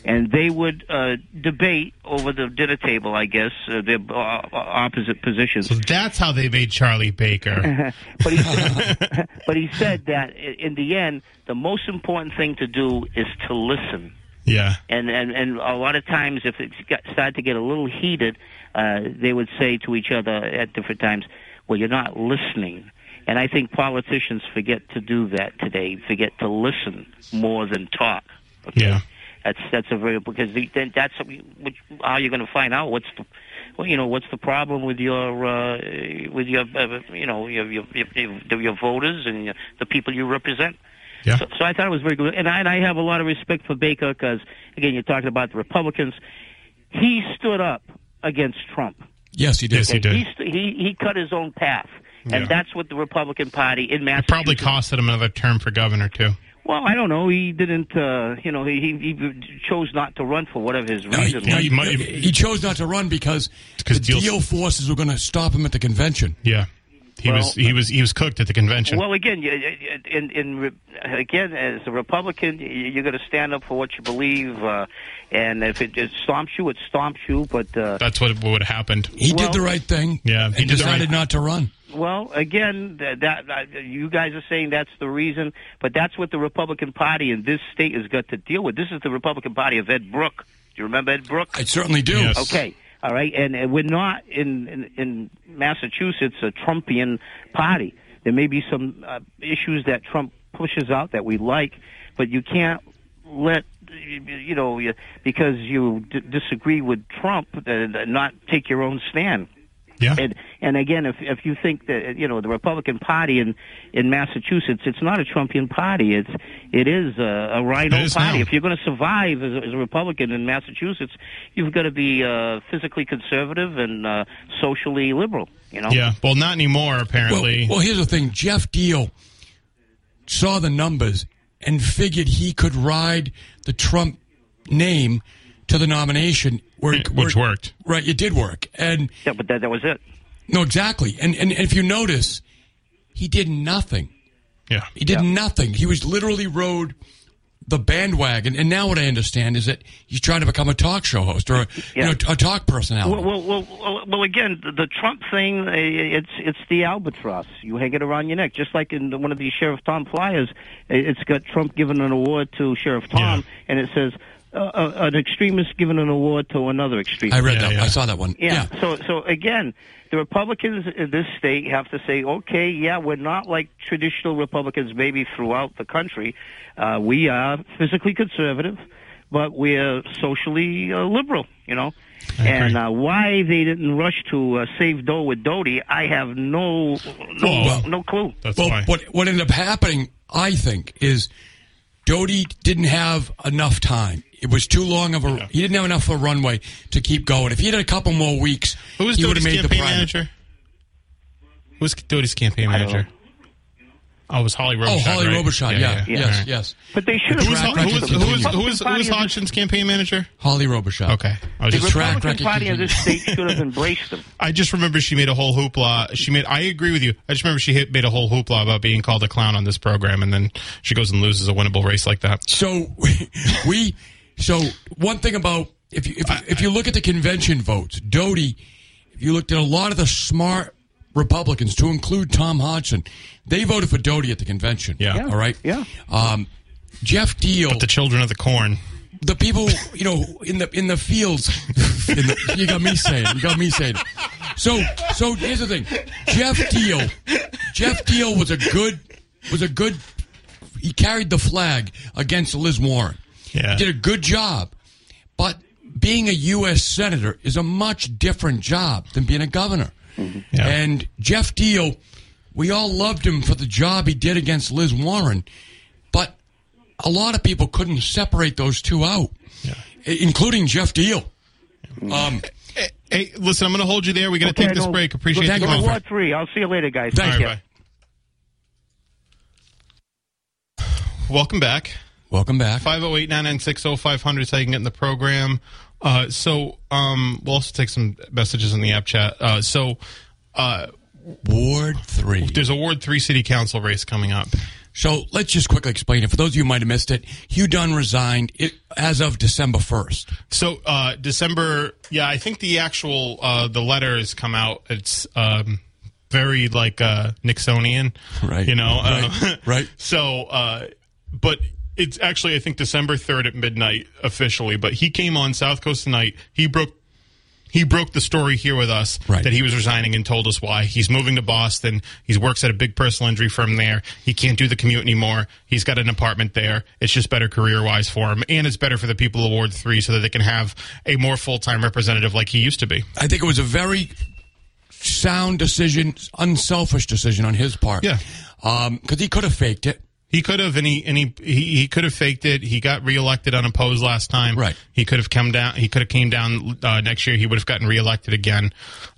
and 0.09 0.31
they 0.31 0.49
would 0.49 0.83
uh, 0.89 1.17
debate 1.39 1.93
over 2.03 2.33
the 2.33 2.47
dinner 2.47 2.77
table. 2.77 3.13
I 3.13 3.25
guess 3.25 3.51
uh, 3.67 3.81
their 3.81 3.99
uh, 4.09 4.41
opposite 4.51 5.21
positions. 5.21 5.69
so 5.69 5.75
that's 5.75 6.17
how 6.17 6.31
they 6.31 6.49
made 6.49 6.71
Charlie 6.71 7.11
Baker. 7.11 7.93
but 8.23 8.33
he 8.33 9.23
but 9.45 9.55
he 9.55 9.69
said 9.73 10.07
that 10.07 10.35
in 10.35 10.73
the 10.73 10.97
end, 10.97 11.21
the 11.45 11.53
most 11.53 11.87
important 11.87 12.33
thing 12.35 12.55
to 12.55 12.65
do 12.65 13.05
is 13.15 13.27
to 13.47 13.53
listen. 13.53 14.15
yeah. 14.45 14.77
And 14.89 15.11
and 15.11 15.31
and 15.31 15.57
a 15.57 15.75
lot 15.75 15.95
of 15.95 16.07
times, 16.07 16.41
if 16.43 16.59
it 16.59 16.71
got, 16.89 17.01
started 17.13 17.35
to 17.35 17.43
get 17.43 17.55
a 17.55 17.61
little 17.61 17.87
heated, 17.87 18.35
uh, 18.73 19.01
they 19.05 19.31
would 19.31 19.49
say 19.59 19.77
to 19.85 19.95
each 19.95 20.09
other 20.09 20.31
at 20.31 20.73
different 20.73 21.01
times, 21.01 21.25
"Well, 21.67 21.77
you're 21.77 21.87
not 21.87 22.17
listening." 22.17 22.89
And 23.27 23.37
I 23.37 23.45
think 23.45 23.71
politicians 23.71 24.41
forget 24.55 24.89
to 24.95 25.01
do 25.01 25.29
that 25.37 25.59
today. 25.59 25.97
Forget 26.07 26.31
to 26.39 26.47
listen 26.47 27.05
more 27.31 27.67
than 27.67 27.85
talk. 27.85 28.23
Okay? 28.67 28.87
Yeah. 28.87 29.01
That's 29.43 29.59
that's 29.71 29.87
a 29.91 29.97
very 29.97 30.19
because 30.19 30.53
the, 30.53 30.69
then 30.73 30.91
that's 30.93 31.13
which, 31.59 31.75
how 32.01 32.17
you're 32.17 32.29
going 32.29 32.45
to 32.45 32.51
find 32.51 32.73
out 32.73 32.91
what's 32.91 33.05
the 33.17 33.25
well 33.77 33.87
you 33.87 33.95
know 33.95 34.07
what's 34.07 34.29
the 34.31 34.37
problem 34.37 34.83
with 34.83 34.99
your 34.99 35.45
uh, 35.45 35.77
with 36.31 36.47
your 36.47 36.65
uh, 36.75 36.99
you 37.13 37.25
know 37.25 37.47
your 37.47 37.71
your, 37.71 37.85
your 37.93 38.07
your 38.49 38.61
your 38.61 38.77
voters 38.79 39.25
and 39.25 39.45
your, 39.45 39.53
the 39.79 39.85
people 39.85 40.13
you 40.13 40.25
represent. 40.25 40.75
Yeah. 41.25 41.37
So, 41.37 41.45
so 41.57 41.65
I 41.65 41.73
thought 41.73 41.87
it 41.87 41.89
was 41.89 42.01
very 42.01 42.15
good, 42.15 42.33
and 42.33 42.47
I, 42.47 42.59
and 42.59 42.69
I 42.69 42.79
have 42.79 42.95
a 42.95 43.01
lot 43.01 43.19
of 43.19 43.27
respect 43.27 43.65
for 43.65 43.75
Baker 43.75 44.13
because 44.13 44.39
again 44.77 44.93
you're 44.93 45.03
talking 45.03 45.27
about 45.27 45.51
the 45.51 45.57
Republicans. 45.57 46.13
He 46.89 47.21
stood 47.35 47.61
up 47.61 47.83
against 48.23 48.57
Trump. 48.73 48.97
Yes, 49.31 49.59
he 49.59 49.67
did. 49.67 49.77
Yes, 49.77 49.89
he 49.89 49.99
did. 49.99 50.13
He 50.15 50.23
st- 50.33 50.53
he 50.53 50.75
he 50.77 50.95
cut 50.99 51.15
his 51.15 51.31
own 51.31 51.51
path, 51.53 51.89
and 52.25 52.33
Yeah. 52.33 52.45
that's 52.45 52.73
what 52.75 52.89
the 52.89 52.95
Republican 52.95 53.51
Party 53.51 53.83
in 53.83 54.01
It 54.01 54.03
Massachusetts 54.03 54.27
probably 54.31 54.55
costed 54.55 54.99
him 54.99 55.07
another 55.09 55.29
term 55.29 55.59
for 55.59 55.71
governor 55.71 56.09
too. 56.09 56.31
Well, 56.69 56.85
I 56.85 56.93
don't 56.93 57.09
know. 57.09 57.27
He 57.29 57.51
didn't. 57.51 57.97
Uh, 57.97 58.35
you 58.43 58.51
know, 58.51 58.63
he, 58.63 58.79
he 58.79 58.93
he 59.15 59.59
chose 59.67 59.91
not 59.91 60.15
to 60.17 60.23
run 60.23 60.45
for 60.45 60.61
whatever 60.61 60.93
his 60.93 61.03
No, 61.03 61.17
he, 61.17 61.23
reason 61.25 61.43
Yeah, 61.45 61.55
was. 61.55 61.63
he 61.63 61.69
might- 61.71 61.99
he 61.99 62.31
chose 62.31 62.61
not 62.61 62.75
to 62.77 62.85
run 62.85 63.09
because 63.09 63.49
the 63.79 63.83
'cause 63.85 63.99
deals- 63.99 64.23
Diehl 64.23 64.43
forces 64.43 64.87
were 64.87 64.95
going 64.95 65.09
to 65.09 65.17
stop 65.17 65.53
him 65.55 65.65
at 65.65 65.71
the 65.71 65.79
convention. 65.79 66.35
Yeah. 66.43 66.65
He 67.19 67.31
was 67.31 67.53
he 67.55 67.73
was 67.73 67.87
he 67.89 67.99
was 68.01 68.13
cooked 68.13 68.39
at 68.39 68.45
the 68.45 68.53
convention. 68.53 68.99
Well, 68.99 69.13
again, 69.13 69.41
you- 69.41 69.51
you- 69.51 69.99
in, 70.09 70.29
in 70.29 70.71
again, 71.03 71.53
as 71.53 71.81
a 71.87 71.91
Republican, 71.91 72.59
you- 72.59 72.67
you're 72.67 73.03
going 73.03 73.17
to 73.17 73.25
stand 73.27 73.51
up 73.51 73.63
for 73.63 73.75
what 73.75 73.89
you 73.97 74.03
believe, 74.03 74.63
uh, 74.63 74.85
and 75.31 75.63
if 75.63 75.81
it, 75.81 75.97
it 75.97 76.11
stomps 76.25 76.49
you, 76.57 76.69
it 76.69 76.77
stomps 76.93 77.17
you. 77.27 77.47
But 77.51 77.75
uh, 77.75 77.97
That's 77.97 78.21
what 78.21 78.41
would 78.43 78.61
have 78.63 78.73
happened. 78.77 79.09
He 79.17 79.33
Well- 79.33 79.47
did 79.47 79.53
the 79.59 79.65
right 79.65 79.81
thing. 79.81 80.21
Yeah, 80.23 80.51
he 80.51 80.61
and 80.61 80.69
decided 80.69 81.09
right- 81.09 81.11
not 81.11 81.31
to 81.31 81.39
run. 81.39 81.71
Well, 81.93 82.31
again, 82.33 82.97
that, 82.97 83.21
that 83.21 83.49
uh, 83.49 83.79
you 83.79 84.09
guys 84.09 84.33
are 84.33 84.43
saying 84.49 84.71
that's 84.71 84.89
the 84.99 85.09
reason, 85.09 85.53
but 85.81 85.93
that's 85.93 86.17
what 86.17 86.31
the 86.31 86.39
Republican 86.39 86.93
Party 86.93 87.31
in 87.31 87.43
this 87.43 87.59
state 87.73 87.95
has 87.95 88.07
got 88.07 88.27
to 88.29 88.37
deal 88.37 88.63
with. 88.63 88.75
This 88.75 88.89
is 88.91 89.01
the 89.01 89.09
Republican 89.09 89.53
Party 89.53 89.77
of 89.77 89.89
Ed 89.89 90.11
Brooke. 90.11 90.45
Do 90.75 90.81
you 90.81 90.83
remember 90.83 91.11
Ed 91.11 91.27
Brooke? 91.27 91.49
I 91.53 91.63
certainly 91.63 92.01
do. 92.01 92.19
Yes. 92.19 92.39
Okay. 92.39 92.75
All 93.01 93.13
right, 93.13 93.33
and, 93.33 93.55
and 93.55 93.71
we're 93.71 93.83
not 93.83 94.27
in, 94.27 94.67
in 94.67 94.91
in 94.97 95.29
Massachusetts 95.47 96.35
a 96.41 96.51
Trumpian 96.51 97.19
party. 97.53 97.95
There 98.23 98.33
may 98.33 98.47
be 98.47 98.61
some 98.69 99.05
uh, 99.07 99.21
issues 99.39 99.85
that 99.85 100.03
Trump 100.03 100.33
pushes 100.51 100.91
out 100.91 101.13
that 101.13 101.23
we 101.23 101.37
like, 101.37 101.73
but 102.17 102.27
you 102.27 102.41
can't 102.41 102.81
let 103.25 103.63
you 103.89 104.53
know 104.53 104.81
because 105.23 105.57
you 105.57 106.01
d- 106.01 106.19
disagree 106.19 106.81
with 106.81 107.07
Trump 107.07 107.47
uh, 107.55 107.87
not 108.05 108.33
take 108.47 108.69
your 108.69 108.83
own 108.83 109.01
stand. 109.09 109.47
Yeah. 109.99 110.15
And 110.17 110.35
and 110.61 110.77
again, 110.77 111.05
if 111.05 111.17
if 111.19 111.45
you 111.45 111.55
think 111.61 111.85
that 111.87 112.17
you 112.17 112.27
know 112.27 112.41
the 112.41 112.47
Republican 112.47 112.99
Party 112.99 113.39
in 113.39 113.55
in 113.93 114.09
Massachusetts, 114.09 114.81
it's 114.85 115.01
not 115.01 115.19
a 115.19 115.23
Trumpian 115.25 115.69
party. 115.69 116.15
It's 116.15 116.29
it 116.71 116.87
is 116.87 117.17
a, 117.17 117.51
a 117.55 117.63
RINO 117.63 117.97
It 117.97 118.03
is 118.03 118.13
party. 118.13 118.37
now. 118.37 118.41
If 118.41 118.51
you're 118.53 118.61
going 118.61 118.77
to 118.77 118.83
survive 118.83 119.43
as 119.43 119.51
a, 119.53 119.67
as 119.67 119.73
a 119.73 119.77
Republican 119.77 120.31
in 120.31 120.45
Massachusetts, 120.45 121.11
you've 121.53 121.73
got 121.73 121.83
to 121.83 121.91
be 121.91 122.23
uh, 122.23 122.61
physically 122.71 123.05
conservative 123.05 123.77
and 123.77 124.05
uh, 124.07 124.25
socially 124.61 125.13
liberal. 125.13 125.49
You 125.71 125.81
know. 125.81 125.89
Yeah. 125.91 126.13
Well, 126.23 126.35
not 126.35 126.53
anymore 126.53 126.93
Well, 126.93 127.01
apparently. 127.01 127.67
well, 127.69 127.79
here's 127.79 127.97
the 127.97 128.05
thing. 128.05 128.31
Geoff 128.31 128.71
Diehl 128.71 129.11
saw 130.27 130.59
the 130.59 130.69
numbers 130.69 131.25
and 131.61 131.81
figured 131.81 132.27
he 132.27 132.53
could 132.53 132.75
ride 132.75 133.31
the 133.65 133.73
Trump 133.73 134.19
name 134.69 135.21
to 135.69 135.77
the 135.77 135.87
nomination, 135.87 136.61
where, 136.77 136.93
Which 136.97 137.35
where- 137.35 137.49
worked. 137.49 137.73
Right, 137.85 138.07
it 138.07 138.17
did 138.17 138.33
work, 138.33 138.67
and 138.75 139.09
Yeah, 139.25 139.33
but 139.33 139.47
that 139.47 139.61
that 139.61 139.69
was 139.69 139.83
it. 139.83 140.01
no, 140.47 140.61
exactly. 140.61 141.15
And 141.21 141.35
and 141.35 141.51
if 141.51 141.73
you 141.73 141.83
notice, 141.83 142.41
he 143.13 143.27
did 143.27 143.47
nothing. 143.49 144.09
yeah. 144.69 144.85
He 144.93 145.05
did 145.05 145.21
Yeah. 145.21 145.31
nothing. 145.33 145.73
He 145.73 145.85
was 145.85 146.05
literally 146.05 146.45
rode 146.47 146.93
the 147.67 147.77
bandwagon. 147.77 148.55
And 148.55 148.67
now 148.67 148.87
what 148.87 148.97
I 148.97 149.05
understand 149.07 149.55
is 149.55 149.67
that 149.67 149.83
he's 150.07 150.19
trying 150.21 150.39
to 150.39 150.47
become 150.47 150.69
a 150.69 150.73
talk 150.73 151.05
show 151.05 151.21
host 151.21 151.51
or 151.51 151.55
a, 151.55 151.67
you 151.95 152.01
know 152.03 152.11
a 152.27 152.35
talk 152.35 152.65
personality. 152.65 153.11
Well, 153.11 153.23
well, 153.23 153.41
well, 153.43 153.67
well, 153.79 154.03
well 154.07 154.23
again, 154.23 154.59
the, 154.63 154.71
the 154.71 154.87
Trump 154.87 155.21
thing, 155.29 155.67
uh, 155.67 155.71
it's 155.75 156.29
it's 156.39 156.57
the 156.67 156.85
albatross. 156.85 157.45
You 157.61 157.77
hang 157.77 157.93
it 157.93 158.01
around 158.01 158.27
your 158.29 158.37
neck, 158.37 158.53
just 158.53 158.73
like 158.73 158.91
in 158.91 159.21
one 159.21 159.31
of 159.31 159.37
these 159.37 159.53
Sheriff 159.53 159.81
Tom 159.83 160.05
flyers. 160.05 160.49
It's 160.89 161.23
got 161.25 161.45
Trump 161.45 161.75
giving 161.75 161.99
an 162.01 162.11
award 162.11 162.49
to 162.57 162.75
Sheriff 162.75 163.07
Tom, 163.09 163.43
and 163.67 163.77
it 163.77 163.89
says 163.93 164.13
uh, 164.53 164.57
uh, 164.57 164.91
an 164.97 165.15
extremist 165.15 165.77
giving 165.77 165.99
an 165.99 166.09
award 166.09 166.49
to 166.49 166.69
another 166.69 166.99
extremist. 166.99 167.35
I 167.35 167.41
read 167.41 167.55
Yeah, 167.61 167.67
that. 167.69 167.73
yeah. 167.73 167.83
I 167.83 167.87
saw 167.87 168.05
that 168.05 168.17
one. 168.17 168.35
Yeah. 168.39 168.65
So 168.81 168.95
so 169.07 169.21
again, 169.23 169.73
the 170.11 170.17
Republicans 170.17 170.85
in 170.95 171.11
this 171.11 171.25
state 171.37 171.67
have 171.69 171.87
to 171.91 171.99
say, 172.07 172.23
okay, 172.23 172.69
yeah, 172.71 172.97
we're 172.97 173.15
not 173.15 173.47
like 173.47 173.69
traditional 173.77 174.35
Republicans 174.35 174.93
maybe 174.95 175.25
throughout 175.35 175.75
the 175.77 175.85
country. 175.85 176.33
Uh, 176.77 176.97
we 177.01 177.29
are 177.29 177.59
physically 177.77 178.13
conservative, 178.15 178.77
but 179.31 179.53
we're 179.53 180.01
socially 180.19 180.91
uh, 180.93 181.03
liberal. 181.03 181.45
You 181.67 181.75
know. 181.75 181.91
I 182.37 182.43
agree. 182.43 182.47
And 182.51 182.77
uh, 182.77 182.89
why 182.89 183.43
they 183.43 183.63
didn't 183.63 183.95
rush 183.97 184.23
to 184.29 184.59
uh, 184.59 184.65
save 184.77 185.05
Doe 185.05 185.21
with 185.23 185.41
Doughty, 185.43 185.81
I 185.87 186.07
have 186.07 186.29
no 186.35 186.95
no 186.95 186.97
Well, 187.41 187.87
no 187.87 188.03
clue. 188.03 188.33
That's 188.41 188.57
Well, 188.57 188.69
why. 188.69 188.83
what 188.85 189.01
what 189.11 189.27
ended 189.27 189.41
up 189.41 189.49
happening, 189.51 190.09
I 190.29 190.51
think, 190.51 190.93
is 191.01 191.29
Doughty 192.05 192.45
didn't 192.63 192.85
have 192.85 193.31
enough 193.45 193.79
time. 193.79 194.23
It 194.41 194.49
was 194.51 194.67
too 194.67 194.83
long 194.83 195.15
of 195.15 195.25
a. 195.25 195.45
He 195.47 195.61
didn't 195.61 195.75
have 195.75 195.85
enough 195.85 196.09
of 196.09 196.15
a 196.21 196.23
runway 196.23 196.61
to 196.91 197.01
keep 197.01 197.25
going. 197.25 197.51
If 197.51 197.59
he 197.59 197.65
had 197.67 197.75
a 197.75 197.83
couple 197.83 198.13
more 198.13 198.39
weeks, 198.39 198.75
Who 198.97 199.05
was 199.05 199.17
he 199.17 199.25
would 199.25 199.35
Doughty's 199.35 199.45
have 199.45 199.53
made 199.53 199.63
the 199.63 199.69
campaign 199.75 199.95
manager? 199.95 200.29
Who 201.71 201.77
was 201.85 201.93
Doughty's 201.93 202.35
campaign 202.35 202.69
manager? 202.69 203.07
Oh, 204.31 204.41
it 204.41 204.43
was 204.43 204.53
Holly 204.53 204.75
Robichaud. 204.75 204.95
Oh, 204.95 204.99
Holly 204.99 205.27
right? 205.27 205.43
Robichaud. 205.43 205.71
Yeah, 205.79 205.79
yeah. 205.79 206.03
yes, 206.07 206.37
Right. 206.37 206.47
yes. 206.47 206.75
But 206.93 207.05
they 207.07 207.17
should 207.17 207.41
Who 207.41 207.51
have. 207.55 207.75
who 207.75 207.85
was, 207.85 208.09
who 208.11 208.17
was, 208.19 208.45
who 208.45 208.63
was, 208.63 208.79
who 208.79 208.93
was, 208.93 209.09
Hodgson's 209.09 209.49
campaign 209.49 209.87
manager? 209.87 210.27
Holly 210.37 210.67
Robichaud. 210.67 211.13
Okay. 211.13 211.33
I 211.59 211.65
was 211.65 211.73
The 211.73 211.79
just 211.79 211.91
track 211.93 212.13
Republican 212.13 212.45
record 212.45 212.51
Party 212.51 212.69
of 212.69 212.77
this 212.77 212.95
state 212.95 213.21
should 213.21 213.49
have 213.49 213.59
embraced 213.59 214.11
them. 214.11 214.19
I 214.39 214.51
just 214.51 214.71
remember 214.71 215.01
she 215.01 215.15
made 215.15 215.29
a 215.29 215.33
whole 215.33 215.55
hoopla. 215.55 216.15
She 216.15 216.29
made. 216.29 216.45
I 216.45 216.59
agree 216.61 216.91
with 216.91 217.01
you. 217.01 217.15
I 217.27 217.33
just 217.33 217.43
remember 217.43 217.59
she 217.59 217.73
hit, 217.73 217.91
made 217.91 218.05
a 218.05 218.11
whole 218.11 218.29
hoopla 218.29 218.61
about 218.61 218.83
being 218.83 219.01
called 219.01 219.23
a 219.23 219.27
clown 219.27 219.55
on 219.55 219.63
this 219.63 219.79
program, 219.79 220.21
and 220.21 220.31
then 220.31 220.51
she 220.83 220.93
goes 220.93 221.09
and 221.09 221.21
loses 221.21 221.47
a 221.47 221.51
winnable 221.53 221.83
race 221.83 222.05
like 222.05 222.19
that. 222.19 222.47
So 222.47 222.85
we, 223.67 223.95
so 224.39 224.61
one 224.97 225.19
thing 225.19 225.35
about 225.35 225.67
if 225.91 226.07
you 226.07 226.15
if, 226.17 226.29
you- 226.29 226.45
if 226.47 226.61
you 226.61 226.69
look 226.69 226.87
at 226.87 226.93
the 226.93 227.01
convention 227.01 227.61
votes, 227.61 227.99
Doughty, 227.99 228.55
if 229.13 229.21
you 229.21 229.33
looked 229.33 229.51
at 229.51 229.57
a 229.57 229.61
lot 229.61 229.91
of 229.91 229.97
the 229.97 230.07
smart 230.07 230.73
Republicans, 231.15 231.75
to 231.75 231.87
include 231.87 232.31
Tom 232.31 232.59
Hodgson, 232.59 233.03
they 233.45 233.63
voted 233.63 233.89
for 233.89 233.97
Doughty 233.97 234.31
at 234.31 234.39
the 234.39 234.45
convention. 234.45 234.95
Yeah. 234.99 235.15
Yeah. 235.15 235.25
all 235.27 235.35
right. 235.37 235.57
Yeah. 235.63 235.83
Um, 236.09 236.47
Geoff 237.03 237.37
Diehl, 237.37 237.79
The 237.79 237.87
children 237.87 238.21
of 238.21 238.29
the 238.29 238.35
corn. 238.35 238.77
the 239.21 239.35
people 239.35 239.67
you 239.93 240.03
know 240.05 240.23
in 240.45 240.57
the 240.59 240.69
in 240.77 240.87
the 240.87 240.97
fields. 240.97 241.49
In 242.09 242.15
the, 242.27 242.55
you 242.57 242.65
got 242.67 242.81
me 242.81 242.95
saying. 242.95 243.25
You 243.35 243.41
got 243.41 243.57
me 243.57 243.69
saying. 243.69 243.95
So 244.57 244.81
so 245.15 245.33
here's 245.33 245.59
the 245.59 245.67
thing. 245.67 245.83
Geoff 246.27 246.57
Diehl. 246.57 247.09
Geoff 247.73 248.03
Diehl 248.05 248.37
was 248.37 248.49
a 248.51 248.57
good 248.57 248.99
was 249.51 249.61
a 249.61 249.67
good. 249.69 249.97
He 250.79 250.91
carried 250.93 251.29
the 251.29 251.37
flag 251.37 251.91
against 252.15 252.55
Liz 252.55 252.79
Warren. 252.79 253.17
Yeah. 253.51 253.75
Did 253.75 253.89
a 253.89 253.93
good 253.93 254.21
job, 254.21 254.71
but 255.37 255.57
being 255.99 256.29
a 256.29 256.33
U.S. 256.33 256.83
senator 256.83 257.37
is 257.43 257.57
a 257.57 257.63
much 257.63 258.17
different 258.19 258.59
job 258.61 259.07
than 259.13 259.23
being 259.25 259.41
a 259.41 259.47
governor. 259.47 259.91
Yeah. 260.17 260.41
And 260.67 261.07
Geoff 261.19 261.55
Diehl, 261.55 261.97
we 262.53 262.71
all 262.71 262.89
loved 262.91 263.25
him 263.25 263.41
for 263.41 263.55
the 263.55 263.65
job 263.65 264.07
he 264.07 264.13
did 264.13 264.37
against 264.37 264.71
Liz 264.71 264.93
Warren, 264.93 265.43
but 266.11 266.35
a 267.03 267.09
lot 267.09 267.35
of 267.35 267.43
people 267.43 267.67
couldn't 267.67 268.01
separate 268.01 268.57
those 268.57 268.81
two 268.81 269.03
out, 269.05 269.31
i- 269.65 270.17
including 270.19 270.67
Geoff 270.67 270.93
Diehl. 270.93 271.25
Um, 272.11 272.41
Hey, 272.75 272.89
hey, 273.09 273.31
listen, 273.37 273.65
I'm 273.65 273.71
going 273.73 273.81
to 273.81 273.87
hold 273.91 274.05
you 274.05 274.13
there. 274.13 274.29
We 274.31 274.37
got 274.39 274.45
to 274.45 274.49
Okay, 274.51 274.65
take 274.67 274.75
this 274.75 274.85
no. 274.85 274.91
break. 274.91 275.13
Appreciate 275.15 275.47
Thank 275.47 275.63
the 275.63 275.67
you, 275.69 275.75
call. 275.79 275.87
my 275.87 275.99
three. 275.99 276.33
I'll 276.33 276.45
see 276.53 276.59
you 276.61 276.67
later, 276.67 276.89
guys. 276.91 277.13
Thank 277.15 277.33
All 277.33 277.39
you. 277.39 277.45
bye. 277.47 277.61
Welcome 281.29 281.59
back. 281.59 281.91
Welcome 282.29 282.57
back. 282.57 282.81
508 282.81 283.29
996 283.29 283.83
0500 284.01 284.41
is 284.41 284.51
how 284.51 284.57
you 284.57 284.65
can 284.65 284.71
get 284.71 284.77
in 284.77 284.83
the 284.83 284.91
program. 284.91 285.59
Uh, 286.01 286.29
so 286.29 286.77
um, 286.91 287.41
we'll 287.43 287.55
also 287.55 287.73
take 287.73 287.89
some 287.89 288.15
messages 288.31 288.73
in 288.73 288.81
the 288.81 288.91
app 288.93 289.05
chat. 289.05 289.35
Uh, 289.39 289.61
so 289.61 289.97
uh, 290.55 290.87
Ward 291.47 291.97
three. 292.05 292.45
there's 292.47 292.69
a 292.69 292.75
Ward 292.75 293.01
3 293.01 293.19
city 293.19 293.43
council 293.43 293.81
race 293.81 294.05
coming 294.05 294.31
up. 294.31 294.47
So 294.93 295.23
let's 295.31 295.51
just 295.51 295.69
quickly 295.69 295.91
explain 295.91 296.23
it. 296.23 296.29
For 296.31 296.35
those 296.35 296.49
of 296.49 296.55
you 296.55 296.63
who 296.63 296.67
might 296.69 296.81
have 296.81 296.87
missed 296.87 297.11
it, 297.11 297.23
Hugh 297.25 297.67
Dunn 297.67 297.93
resigned 297.93 298.51
it, 298.55 298.73
as 298.97 299.21
of 299.21 299.37
December 299.37 299.77
1st. 299.77 300.33
So 300.51 300.77
uh, 300.85 301.15
December, 301.15 301.91
yeah, 302.09 302.27
I 302.27 302.37
think 302.37 302.59
the 302.59 302.79
actual 302.79 303.37
uh, 303.41 303.67
the 303.67 303.81
letter 303.81 304.17
has 304.17 304.33
come 304.33 304.55
out. 304.55 304.83
It's 304.89 305.27
um, 305.35 305.79
very 306.31 306.69
like 306.69 307.01
uh, 307.01 307.31
Nixonian, 307.43 308.13
Right. 308.43 308.67
You 308.67 308.75
know, 308.75 308.99
Right. 309.03 309.29
uh, 309.43 309.55
Right. 309.65 309.89
So, 309.97 310.43
uh, 310.49 310.87
but 311.31 311.59
it's 311.99 312.17
actually 312.21 312.55
I 312.55 312.59
think 312.59 312.77
December 312.77 313.17
third 313.17 313.45
at 313.45 313.53
midnight 313.55 314.07
officially. 314.23 314.77
But 314.77 314.93
he 314.93 315.09
came 315.09 315.37
on 315.37 315.53
South 315.53 315.81
Coast 315.81 316.05
tonight. 316.05 316.35
He 316.53 316.67
broke. 316.67 316.95
He 317.71 317.83
broke 317.83 318.13
the 318.13 318.21
story 318.21 318.55
here 318.57 318.75
with 318.75 318.89
us 318.89 319.19
Right. 319.27 319.43
that 319.43 319.53
he 319.53 319.61
was 319.61 319.75
resigning 319.75 320.15
and 320.15 320.25
told 320.25 320.47
us 320.47 320.59
why. 320.59 320.85
He's 320.85 321.07
moving 321.07 321.35
to 321.35 321.43
Boston. 321.43 322.01
He 322.23 322.35
works 322.35 322.63
at 322.63 322.71
a 322.71 322.73
big 322.73 322.95
personal 322.95 323.29
injury 323.29 323.47
firm 323.47 323.75
there. 323.75 324.01
He 324.25 324.33
can't 324.33 324.57
do 324.57 324.67
the 324.67 324.75
commute 324.75 325.01
anymore. 325.03 325.47
He's 325.67 325.83
got 325.83 325.99
an 325.99 326.09
apartment 326.09 326.55
there. 326.55 326.83
It's 326.99 327.13
just 327.13 327.29
better 327.29 327.47
career 327.47 327.83
wise 327.83 328.09
for 328.09 328.31
him. 328.31 328.43
And 328.49 328.65
it's 328.65 328.75
better 328.75 328.97
for 328.97 329.05
the 329.05 329.13
people 329.13 329.45
of 329.45 329.51
Ward 329.51 329.71
3 329.71 330.01
so 330.01 330.13
that 330.13 330.21
they 330.21 330.29
can 330.29 330.41
have 330.41 330.73
a 331.05 331.15
more 331.17 331.37
full 331.37 331.59
time 331.59 331.83
representative 331.83 332.33
like 332.33 332.49
he 332.49 332.57
used 332.57 332.79
to 332.79 332.87
be. 332.87 333.03
I 333.19 333.27
think 333.27 333.43
it 333.43 333.45
was 333.45 333.59
a 333.59 333.63
very 333.63 334.09
sound 334.89 335.59
decision, 335.59 336.15
unselfish 336.39 337.05
decision 337.05 337.45
on 337.45 337.53
his 337.53 337.75
part. 337.75 338.03
Yeah. 338.03 338.17
Um, 338.63 338.97
because 338.97 339.19
he 339.19 339.27
could 339.27 339.43
have 339.43 339.53
faked 339.53 339.85
it. 339.85 340.01
He 340.29 340.43
could 340.43 340.59
have, 340.59 340.77
and 340.77 340.85
he 340.85 341.03
and 341.05 341.17
he 341.17 341.33
he, 341.41 341.75
he 341.75 341.87
could 341.87 342.03
have 342.03 342.13
faked 342.13 342.45
it. 342.45 342.61
He 342.61 342.79
got 342.79 343.03
reelected 343.03 343.55
unopposed 343.55 344.03
last 344.03 344.29
time. 344.29 344.55
Right. 344.57 344.75
He 344.93 345.03
could 345.03 345.17
have 345.17 345.29
come 345.29 345.51
down. 345.51 345.75
He 345.75 345.89
could 345.89 346.03
have 346.03 346.09
came 346.09 346.29
down 346.29 346.77
uh, 346.83 347.01
next 347.01 347.25
year. 347.25 347.35
He 347.35 347.47
would 347.47 347.57
have 347.57 347.65
gotten 347.65 347.87
reelected 347.87 348.33
again. 348.33 348.71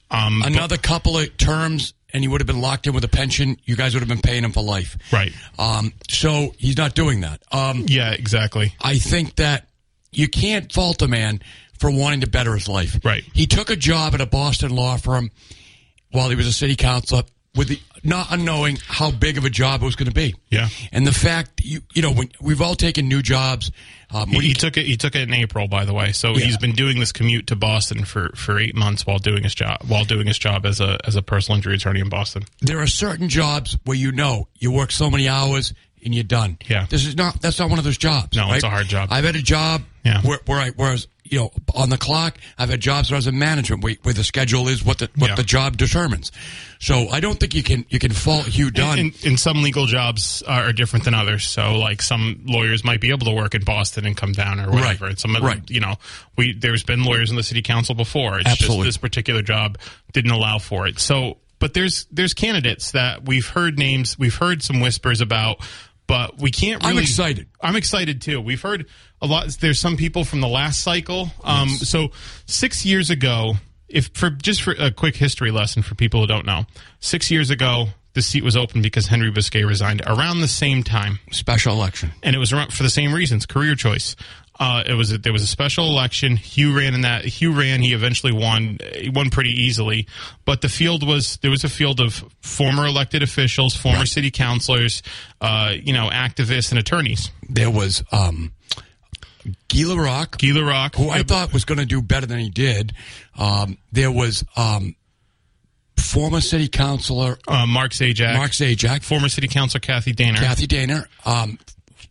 Um, 0.10 0.42
Another 0.46 0.78
couple 0.78 1.18
of 1.18 1.38
terms, 1.38 1.94
and 2.14 2.24
he 2.24 2.28
would 2.28 2.42
have 2.42 2.48
been 2.48 2.62
locked 2.62 2.88
in 2.88 2.94
with 2.94 3.04
a 3.04 3.10
pension. 3.10 3.58
You 3.66 3.76
guys 3.76 3.94
would 3.94 4.02
have 4.02 4.10
been 4.10 4.22
paying 4.22 4.44
him 4.44 4.52
for 4.52 4.64
life. 4.64 4.98
Right. 5.12 5.34
Um, 5.60 5.94
so 6.10 6.54
he's 6.58 6.78
not 6.78 6.96
doing 6.96 7.22
that. 7.22 7.42
Um, 7.52 7.86
yeah, 7.88 8.12
exactly. 8.12 8.74
I 8.82 8.98
think 8.98 9.36
that 9.36 9.68
you 10.12 10.28
can't 10.28 10.72
fault 10.72 11.02
a 11.02 11.08
man 11.08 11.42
for 11.80 11.90
wanting 11.90 12.22
to 12.22 12.28
better 12.30 12.54
his 12.54 12.70
life. 12.70 13.00
Right. 13.04 13.24
He 13.34 13.48
took 13.48 13.70
a 13.70 13.76
job 13.76 14.14
at 14.14 14.22
a 14.22 14.26
Boston 14.26 14.76
law 14.76 14.98
firm 14.98 15.32
while 16.12 16.30
he 16.30 16.36
was 16.36 16.48
a 16.48 16.54
city 16.54 16.76
councilor 16.76 17.24
with 17.56 17.70
the 17.70 17.80
not 18.04 18.28
unknowing 18.32 18.78
how 18.88 19.12
big 19.12 19.38
of 19.38 19.46
a 19.46 19.50
job 19.50 19.82
it 19.82 19.86
was 19.86 19.96
going 19.96 20.08
to 20.10 20.14
be. 20.14 20.36
Yeah. 20.50 20.70
And 20.92 21.06
the 21.06 21.12
fact 21.14 21.62
you 21.64 21.82
you 21.94 22.02
know 22.02 22.12
when 22.12 22.30
we've 22.42 22.62
all 22.62 22.76
taken 22.76 23.08
new 23.08 23.22
jobs. 23.22 23.72
Um, 24.14 24.28
He, 24.30 24.40
he 24.50 24.54
took 24.54 24.76
it. 24.76 24.86
He 24.86 24.98
took 24.98 25.16
it 25.16 25.22
in 25.22 25.34
April, 25.34 25.70
by 25.70 25.86
the 25.86 25.94
way. 25.94 26.12
So 26.12 26.32
Yeah. 26.36 26.46
he's 26.46 26.58
been 26.58 26.74
doing 26.74 27.00
this 27.00 27.14
commute 27.14 27.48
to 27.48 27.56
Boston 27.56 28.04
for, 28.04 28.30
for 28.36 28.60
eight 28.60 28.76
months 28.76 29.06
while 29.06 29.20
doing 29.20 29.44
his 29.44 29.56
job 29.56 29.78
while 29.88 30.04
doing 30.04 30.28
his 30.28 30.38
job 30.38 30.66
as 30.66 30.82
a 30.82 30.98
as 31.08 31.16
a 31.16 31.22
personal 31.22 31.56
injury 31.56 31.76
attorney 31.76 32.02
in 32.02 32.10
Boston. 32.10 32.44
there 32.60 32.80
are 32.80 32.88
certain 32.88 33.30
jobs 33.30 33.78
where 33.86 33.96
you 33.98 34.12
know 34.12 34.48
you 34.60 34.72
work 34.72 34.92
so 34.92 35.10
many 35.10 35.30
hours 35.30 35.74
and 36.04 36.14
you're 36.14 36.24
done. 36.24 36.58
Yeah. 36.68 36.86
This 36.90 37.06
is 37.06 37.16
not 37.16 37.42
that's 37.42 37.60
not 37.60 37.70
one 37.70 37.80
of 37.80 37.86
those 37.86 37.98
jobs. 37.98 38.36
No, 38.36 38.44
right? 38.48 38.56
it's 38.56 38.64
a 38.64 38.70
hard 38.70 38.88
job. 38.88 39.10
I've 39.12 39.26
had 39.26 39.36
a 39.36 39.42
job 39.42 39.82
Yeah. 40.04 40.22
where, 40.22 40.40
where 40.46 40.60
I 40.60 40.70
where 40.72 40.90
I 40.90 40.92
was 40.94 41.08
you 41.24 41.40
know 41.40 41.52
on 41.76 41.90
the 41.90 41.98
clock. 41.98 42.38
I've 42.58 42.70
had 42.70 42.82
jobs 42.82 43.10
where 43.10 43.16
I 43.16 43.20
was 43.20 43.28
in 43.28 43.40
management 43.40 43.84
where, 43.84 43.96
where 44.04 44.14
the 44.14 44.24
schedule 44.24 44.68
is 44.68 44.84
what 44.84 44.98
the 45.00 45.10
what 45.16 45.30
Yeah. 45.30 45.36
the 45.36 45.44
job 45.44 45.78
determines. 45.78 46.32
So 46.80 47.08
I 47.10 47.20
don't 47.20 47.40
think 47.40 47.54
you 47.56 47.64
can 47.64 47.86
you 47.90 48.00
can 48.00 48.12
fault 48.12 48.46
Hugh 48.48 48.72
Dunn. 48.72 49.00
And, 49.00 49.14
and 49.26 49.40
some 49.40 49.62
legal 49.64 49.86
jobs 49.86 50.42
are, 50.48 50.64
are 50.64 50.74
different 50.74 51.06
than 51.06 51.14
others. 51.14 51.46
So, 51.48 51.76
like 51.78 52.02
some 52.02 52.42
lawyers 52.46 52.84
might 52.84 53.00
be 53.02 53.10
able 53.12 53.26
to 53.28 53.34
work 53.34 53.54
in 53.56 53.64
Boston 53.64 54.06
and 54.06 54.18
come 54.18 54.32
down 54.34 54.60
or 54.60 54.72
whatever. 54.72 55.06
Right. 55.06 55.10
And 55.12 55.20
some, 55.20 55.36
Right. 55.36 55.62
you 55.70 55.80
know, 55.80 55.96
we 56.38 56.54
there's 56.54 56.84
been 56.84 57.04
lawyers 57.04 57.30
in 57.30 57.36
the 57.38 57.44
city 57.44 57.62
council 57.62 57.96
before. 57.96 58.40
It's 58.40 58.50
Absolutely. 58.50 58.86
just 58.88 58.88
this 58.88 58.98
particular 58.98 59.42
job 59.42 59.78
didn't 60.12 60.32
allow 60.32 60.58
for 60.58 60.88
it. 60.88 61.00
So, 61.00 61.38
but 61.60 61.76
there's 61.76 62.08
there's 62.12 62.34
candidates 62.34 62.92
that 62.92 63.24
we've 63.26 63.48
heard 63.48 63.78
names, 63.78 64.18
we've 64.18 64.36
heard 64.36 64.64
some 64.64 64.80
whispers 64.82 65.22
about, 65.22 65.60
but 66.12 66.38
we 66.42 66.52
can't. 66.52 66.84
I'm 66.86 66.98
excited. 66.98 67.48
I'm 67.62 67.78
excited 67.78 68.22
too. 68.22 68.42
We've 68.42 68.62
heard 68.62 68.86
a 69.22 69.26
lot. 69.28 69.48
There's 69.62 69.80
some 69.80 69.96
people 69.96 70.26
from 70.26 70.42
the 70.42 70.48
last 70.50 70.82
cycle. 70.84 71.30
Um, 71.44 71.70
So 71.70 72.10
six 72.46 72.86
years 72.86 73.10
ago, 73.10 73.54
if 73.88 74.10
for 74.14 74.30
just 74.30 74.62
for 74.62 74.72
a 74.78 74.92
quick 74.92 75.16
history 75.16 75.52
lesson 75.52 75.84
for 75.84 75.96
people 75.96 76.20
who 76.20 76.28
don't 76.28 76.46
know, 76.46 76.66
six 77.00 77.32
years 77.32 77.50
ago 77.50 77.88
the 78.14 78.22
seat 78.22 78.44
was 78.44 78.58
open 78.58 78.82
because 78.82 79.08
Henry 79.08 79.32
Bousquet 79.32 79.66
resigned 79.66 80.02
around 80.06 80.42
the 80.42 80.48
same 80.50 80.84
time, 80.84 81.20
Special 81.32 81.74
election. 81.74 82.12
and 82.24 82.36
it 82.36 82.40
was 82.40 82.52
around 82.52 82.74
for 82.74 82.84
the 82.84 82.90
same 82.90 83.14
reasons, 83.14 83.46
career 83.46 83.74
choice. 83.74 84.18
Uh, 84.62 84.84
it 84.86 84.94
was 84.94 85.12
a, 85.12 85.18
there 85.18 85.34
was 85.34 85.42
a 85.42 85.48
special 85.48 85.88
election. 85.88 86.36
Hugh 86.36 86.78
ran 86.78 86.94
in 86.94 87.02
that. 87.02 87.26
Hugh 87.26 87.52
ran. 87.52 87.82
He 87.82 87.94
eventually 87.94 88.32
won. 88.32 88.78
He 88.94 89.10
won 89.10 89.32
pretty 89.32 89.50
easily. 89.50 90.06
But 90.46 90.62
the 90.62 90.70
field 90.70 91.06
was 91.06 91.38
there 91.38 91.50
was 91.50 91.64
a 91.64 91.70
field 91.70 92.00
of 92.00 92.24
former 92.42 92.86
elected 92.86 93.24
officials, 93.24 93.76
former 93.76 94.06
city 94.06 94.30
councilors, 94.30 95.02
uh, 95.42 95.74
you 95.82 95.94
know, 95.94 96.10
activists 96.12 96.70
and 96.70 96.78
attorneys. 96.78 97.32
There 97.50 97.72
was 97.72 98.04
um, 98.12 98.52
Guy 99.44 99.80
LaRocque, 99.80 100.38
Guy 100.38 100.60
LaRocque, 100.60 100.96
who 100.96 101.10
I 101.10 101.24
thought 101.24 101.54
was 101.54 101.66
going 101.66 101.80
to 101.80 101.86
do 101.86 102.00
better 102.04 102.28
than 102.28 102.38
he 102.38 102.52
did. 102.52 102.94
Um, 103.40 103.80
there 103.92 104.12
was 104.12 104.46
um, 104.56 104.96
former 105.98 106.40
city 106.40 106.68
councilor 106.68 107.40
uh, 107.48 107.66
Mark 107.66 107.94
Zajac, 107.94 108.36
Mark 108.36 108.52
Zajac, 108.52 109.04
former 109.04 109.28
city 109.28 109.48
councilor 109.48 109.80
Kathy 109.80 110.14
Daner, 110.14 110.36
Kathy 110.36 110.68
Daner, 110.68 111.08
um, 111.26 111.58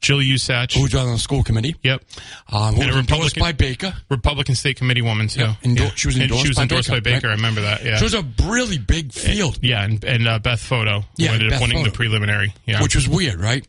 Jill 0.01 0.19
Usach. 0.19 0.75
who 0.75 0.83
was 0.83 0.95
on 0.95 1.11
the 1.13 1.19
school 1.19 1.43
committee. 1.43 1.77
Yep. 1.83 2.03
Um, 2.51 2.75
who 2.75 2.83
And 2.83 2.91
was 2.91 2.97
endorsed 3.01 3.39
by 3.39 3.53
Baker. 3.53 3.95
Republican 4.09 4.55
state 4.55 4.77
committee 4.77 5.03
woman 5.03 5.29
too. 5.29 5.41
Yeah, 5.41 5.55
endor- 5.63 5.91
she 5.95 6.09
was 6.09 6.17
And 6.17 6.23
endorsed 6.25 6.43
she 6.45 6.49
was 6.49 6.57
by 6.57 6.63
endorsed 6.63 6.89
Baker, 6.89 7.01
by 7.01 7.11
Baker. 7.11 7.27
right? 7.29 7.33
I 7.33 7.37
remember 7.37 7.61
that. 7.63 7.85
Yeah. 7.85 7.97
So 7.99 8.07
it 8.07 8.13
was 8.13 8.15
a 8.15 8.49
really 8.51 8.79
big 8.79 9.13
field, 9.13 9.59
yeah, 9.63 9.85
and, 9.85 10.03
and 10.05 10.27
uh, 10.27 10.39
Beth 10.39 10.61
Photo 10.61 11.05
Yeah, 11.17 11.33
ended 11.33 11.49
up 11.49 11.61
Beth 11.61 11.61
winning 11.69 11.85
the 11.85 11.91
preliminary. 11.91 12.55
Yeah. 12.67 12.83
which 12.83 12.95
was 12.95 13.09
weird, 13.09 13.41
right? 13.41 13.67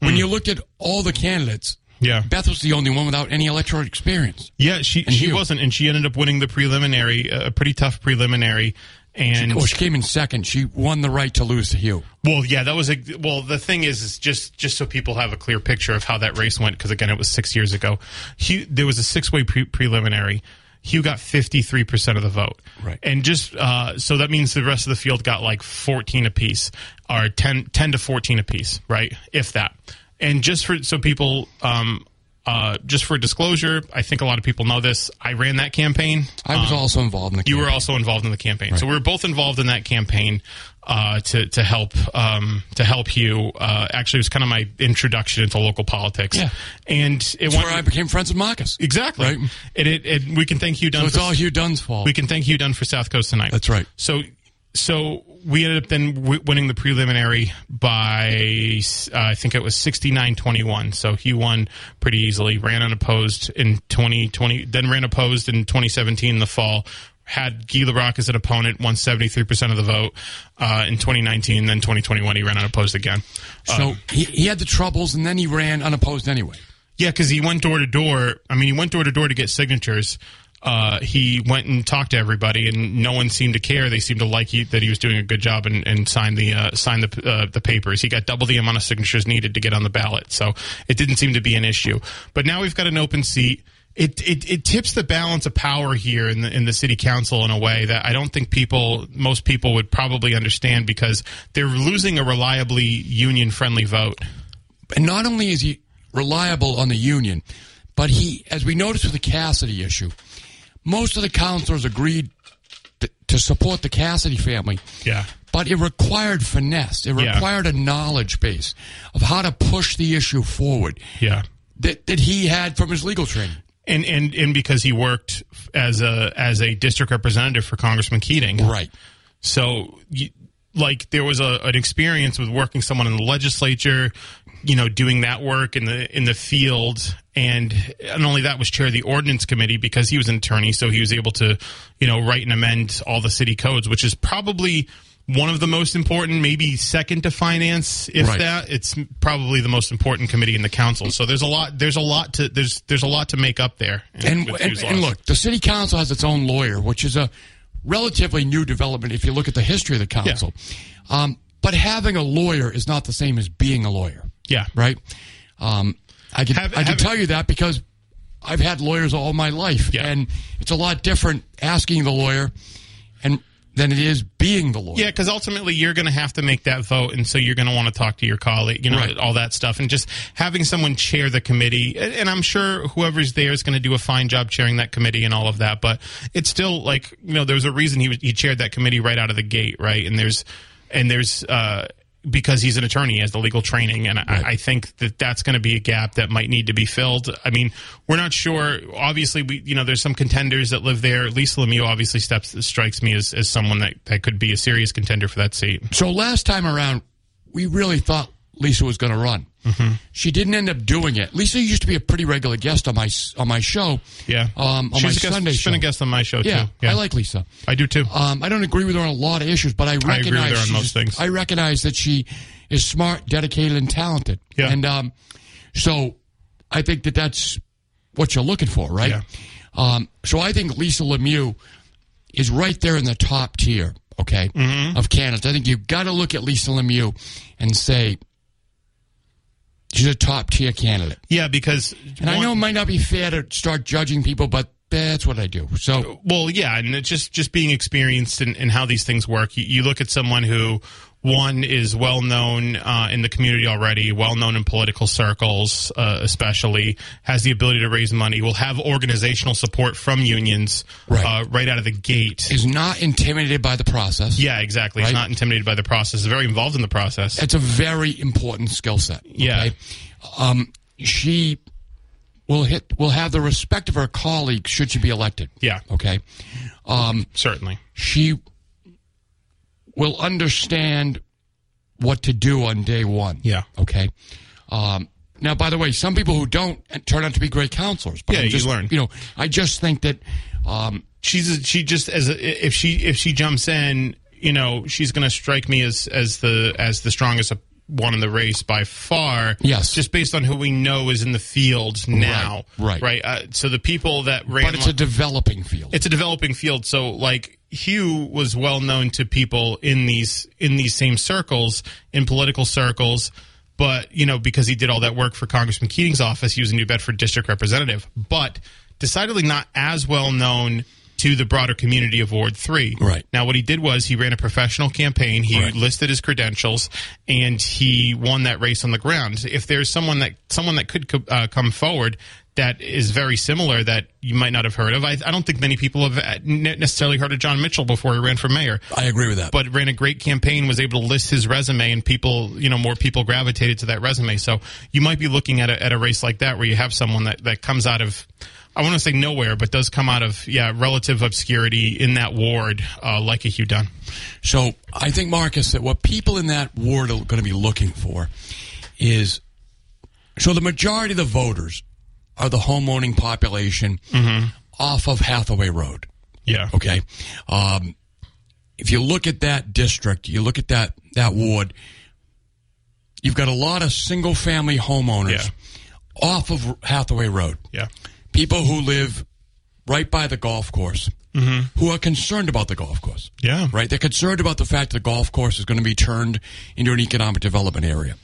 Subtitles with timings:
[0.00, 2.22] When you looked at all the candidates, yeah.
[2.28, 4.50] Beth was the only one without any electoral experience.
[4.58, 7.72] Yeah, she And she wasn't, and she ended up winning the preliminary, uh, a pretty
[7.74, 8.74] tough preliminary.
[9.14, 10.46] And Well, she came in second.
[10.46, 12.02] She won the right to lose to Hugh.
[12.24, 13.42] well, yeah, that was a well.
[13.42, 16.38] The thing is, is just just so people have a clear picture of how that
[16.38, 17.98] race went, because again, it was six years ago.
[18.38, 20.42] Hugh, there was a six way pre- preliminary.
[20.80, 22.98] Hugh got fifty three percent of the vote, Right.
[23.02, 26.70] And just uh, so that means the rest of the field got like fourteen apiece,
[27.08, 29.12] or 10, 10 to fourteen apiece, right?
[29.32, 29.76] If that.
[30.18, 32.04] And just for so people, um,
[32.44, 35.10] uh, just for disclosure, I think a lot of people know this.
[35.20, 36.24] I ran that campaign.
[36.44, 37.56] I was also involved in the Campaign.
[37.58, 40.42] You were also involved in the campaign, so we were both involved in that campaign
[40.84, 43.52] uh, to to help um, to help you.
[43.54, 46.36] Uh, actually, it was kind of my introduction into local politics.
[46.36, 46.50] Yeah.
[46.88, 48.76] and it That's went where I became friends with Marcus.
[48.80, 49.24] exactly.
[49.26, 49.38] Right.
[49.76, 51.02] And it, it we can thank Hugh Dunn.
[51.02, 52.06] So it's for- all Hugh Dunn's fault.
[52.06, 53.52] we can thank Hugh Dunn for South Coast tonight.
[53.52, 53.86] That's right.
[53.96, 54.22] So,
[54.74, 58.80] so we ended up then w- winning the preliminary by
[59.12, 60.94] uh, I think it was 69-21.
[60.94, 61.68] So he won
[62.00, 62.58] pretty easily.
[62.58, 66.86] Ran unopposed in 2020, then ran opposed in 2017 in the fall.
[67.24, 70.12] had Guy LaRocque as an opponent, won 73% of the vote
[70.58, 71.66] uh, in 2019.
[71.66, 73.22] Then 2021, he ran unopposed again.
[73.64, 76.56] So Uh, he, he had the troubles, and then he ran unopposed anyway.
[76.98, 78.34] yeah, because he went door to door.
[78.50, 80.18] I mean, he went door to door to get signatures.
[80.62, 83.90] Uh, he went and talked to everybody, and no one seemed to care.
[83.90, 86.38] They seemed to like he, that he was doing a good job and, and signed
[86.38, 88.00] the uh, signed the uh, the papers.
[88.00, 90.52] He got double the amount of signatures needed to get on the ballot, so
[90.86, 91.98] it didn't seem to be an issue.
[92.32, 93.64] But now we've got an open seat.
[93.96, 97.44] It, it it tips the balance of power here in the in the city council
[97.44, 101.66] in a way that I don't think people most people would probably understand because they're
[101.66, 104.20] losing a reliably union friendly vote.
[104.94, 105.80] And not only is he
[106.14, 107.42] reliable on the union,
[107.96, 110.10] but he, as we noticed with the Cassidy issue,
[110.84, 112.30] most of the councilors agreed
[113.00, 114.78] to, to support the Cassidy family.
[115.04, 115.24] Yeah.
[115.52, 117.06] But it required finesse.
[117.06, 117.34] It Yeah.
[117.34, 118.74] required a knowledge base
[119.14, 121.42] of how to push the issue forward Yeah.
[121.80, 123.56] that, that he had from his legal training.
[123.86, 125.42] and and and because he worked
[125.74, 128.90] as a as a district representative for Congressman Keating, Right.
[129.40, 130.30] So, you,
[130.74, 134.12] like, there was a, an experience with working someone in the legislature,
[134.64, 138.70] you know, doing that work in the in the field, and not only that was
[138.70, 141.58] chair of the ordinance committee because he was an attorney, so he was able to,
[142.00, 144.88] you know, write and amend all the city codes, which is probably
[145.26, 148.38] one of the most important, maybe second to finance, if Right.
[148.40, 148.68] that.
[148.68, 151.10] It's probably the most important committee in the council.
[151.12, 151.78] So there's a lot.
[151.78, 154.02] There's a lot to there's there's a lot to make up there.
[154.14, 157.30] And, and, and look, the city council has its own lawyer, which is a
[157.84, 160.52] relatively new development if you look at the history of the council.
[161.10, 164.98] Um, but having a lawyer is not the same as being a lawyer, yeah, right?
[165.60, 165.96] Um,
[166.32, 167.80] I can Have- I can have- tell you that because
[168.42, 170.06] I've had lawyers all my life, Yeah.
[170.06, 170.26] and
[170.60, 172.50] it's a lot different asking the lawyer
[173.22, 173.38] and
[173.74, 174.98] than it is being the lawyer.
[174.98, 177.68] Yeah, because ultimately you're going to have to make that vote, and so you're going
[177.68, 179.16] to want to talk to your colleague, you know, Right.
[179.16, 183.32] all that stuff, and just having someone chair the committee, and, and I'm sure whoever's
[183.32, 185.80] there is going to do a fine job chairing that committee and all of that.
[185.80, 186.00] But
[186.34, 189.16] it's still like you know, there's a reason he was, he chaired that committee right
[189.18, 190.04] out of the gate, right?
[190.04, 190.44] And there's
[190.90, 191.86] and there's uh,
[192.28, 195.42] because he's an attorney, he has the legal training, and I, I think that that's
[195.42, 197.28] going to be a gap that might need to be filled.
[197.44, 197.72] I mean,
[198.08, 198.78] we're not sure.
[198.94, 201.28] Obviously, we you know there's some contenders that live there.
[201.30, 204.92] Lisa Lemieux obviously steps strikes me as, as someone that, that could be a serious
[204.92, 205.82] contender for that seat.
[205.94, 207.02] So last time around,
[207.52, 209.46] we really thought Lisa was going to run.
[209.64, 209.94] Mm-hmm.
[210.12, 211.34] She didn't end up doing it.
[211.34, 214.00] Lisa used to be a pretty regular guest on my on my show.
[214.26, 215.70] Yeah, um, on she's my a guest, Sunday she's show.
[215.70, 216.88] been a guest on my show Yeah, too.
[216.88, 217.46] I like Lisa.
[217.66, 218.04] I do too.
[218.12, 220.56] Um, I don't agree with her on a lot of issues, but I recognize her
[220.66, 221.18] on most things.
[221.20, 222.26] I recognize that she
[222.70, 224.40] is smart, dedicated, and talented.
[224.56, 224.70] Yeah.
[224.70, 225.12] And um,
[225.74, 226.16] so
[226.70, 227.58] I think that that's
[228.16, 229.10] what you're looking for, right?
[229.10, 229.20] Yeah.
[229.74, 231.54] Um, so I think Lisa Lemieux
[232.34, 234.96] is right there in the top tier, okay, Mm-hmm.
[234.98, 235.46] of candidates.
[235.46, 237.14] I think you've got to look at Lisa Lemieux
[237.58, 238.18] and say
[239.92, 241.18] she's a top tier candidate.
[241.28, 244.72] yeah, because And I know it might not be fair to start judging people, but
[244.90, 245.68] that's what I do.
[245.76, 249.56] So Well, yeah, and it's just just being experienced in, in how these things work.
[249.56, 250.80] You, you look at someone who
[251.22, 256.18] one is well known uh, in the community already, well known in political circles, uh,
[256.20, 261.24] especially has the ability to raise money, will have organizational support from unions Right.
[261.24, 262.50] uh, right out of the gate.
[262.50, 264.38] is not intimidated by the process.
[264.38, 265.02] yeah, exactly.
[265.02, 265.20] He's Right.
[265.20, 266.20] not intimidated by the process.
[266.20, 267.40] He's very involved in the process.
[267.42, 269.22] It's a very important skill set.
[269.24, 269.70] Yeah.
[270.38, 271.58] Um, she
[272.48, 275.50] will hit will have the respect of her colleagues should she be elected.
[275.60, 275.80] Yeah.
[275.90, 276.18] Okay.
[276.84, 277.78] Um, Certainly.
[277.94, 278.38] she
[279.96, 281.20] will understand
[281.98, 283.40] what to do on day one.
[283.42, 283.62] Yeah.
[283.78, 284.08] Okay.
[284.70, 285.08] Um,
[285.40, 288.22] now, by the way, some people who don't turn out to be great counselors.
[288.22, 288.88] But Yeah, I'm you just, learn.
[288.90, 290.18] You know, I just think that
[290.66, 294.86] um, she's a, she just as a, if she if she jumps in, you know,
[294.86, 297.52] she's going to strike me as as the as the strongest
[297.92, 299.56] one in the race by far.
[299.60, 299.92] Yes.
[299.92, 302.64] just based on who we know is in the field now.
[302.78, 303.02] right.
[303.02, 303.24] right.
[303.24, 305.94] Uh, so the people that ran, but it's a developing field.
[305.94, 306.86] it's a developing field.
[306.86, 312.26] So like Hugh was well known to people in these in these same circles in
[312.26, 313.30] political circles.
[313.76, 316.72] But you know, because he did all that work for Congressman Keating's office, he was
[316.72, 318.08] a New Bedford district representative.
[318.16, 318.60] But
[318.98, 320.84] decidedly not as well known
[321.22, 322.96] to the broader community of Ward Three.
[323.00, 323.24] Right.
[323.32, 325.42] now, what he did was he ran a professional campaign.
[325.42, 325.74] He Right.
[325.74, 326.90] listed his credentials,
[327.28, 329.44] and he won that race on the ground.
[329.48, 332.16] If there's someone that someone that could co- uh, come forward
[332.54, 335.58] that is very similar that you might not have heard of, I, I don't think
[335.60, 338.78] many people have uh, necessarily heard of Jon Mitchell before he ran for mayor.
[338.94, 339.52] I agree with that.
[339.52, 342.76] But ran a great campaign, was able to list his resume, and people, you know,
[342.78, 344.36] more people gravitated to that resume.
[344.36, 344.60] So
[344.92, 347.24] you might be looking at a, at a race like that where you have someone
[347.24, 348.26] that, that comes out of,
[348.74, 352.32] I want to say nowhere, but does come out of, yeah, relative obscurity in that
[352.32, 353.88] ward, uh, like a Hugh Dunn.
[354.42, 357.90] So I think, Marcus, that what people in that ward are going to be looking
[357.90, 358.28] for
[358.98, 359.40] is
[360.38, 361.82] so the majority of the voters
[362.38, 364.00] are the homeowning population
[364.78, 366.06] off of Hathaway Road.
[366.44, 366.70] Yeah.
[366.74, 367.02] Okay.
[367.48, 367.94] Um,
[368.78, 371.74] if you look at that district, you look at that that ward,
[373.22, 376.28] you've got a lot of single family homeowners Yeah.
[376.28, 377.58] off of Hathaway Road.
[377.70, 377.88] Yeah.
[378.32, 379.24] People who live
[379.86, 383.30] right by the golf course, who are concerned about the golf course.
[383.42, 383.66] Yeah.
[383.72, 383.88] Right?
[383.88, 386.40] They're concerned about the fact that the golf course is going to be turned
[386.76, 388.14] into an economic development area,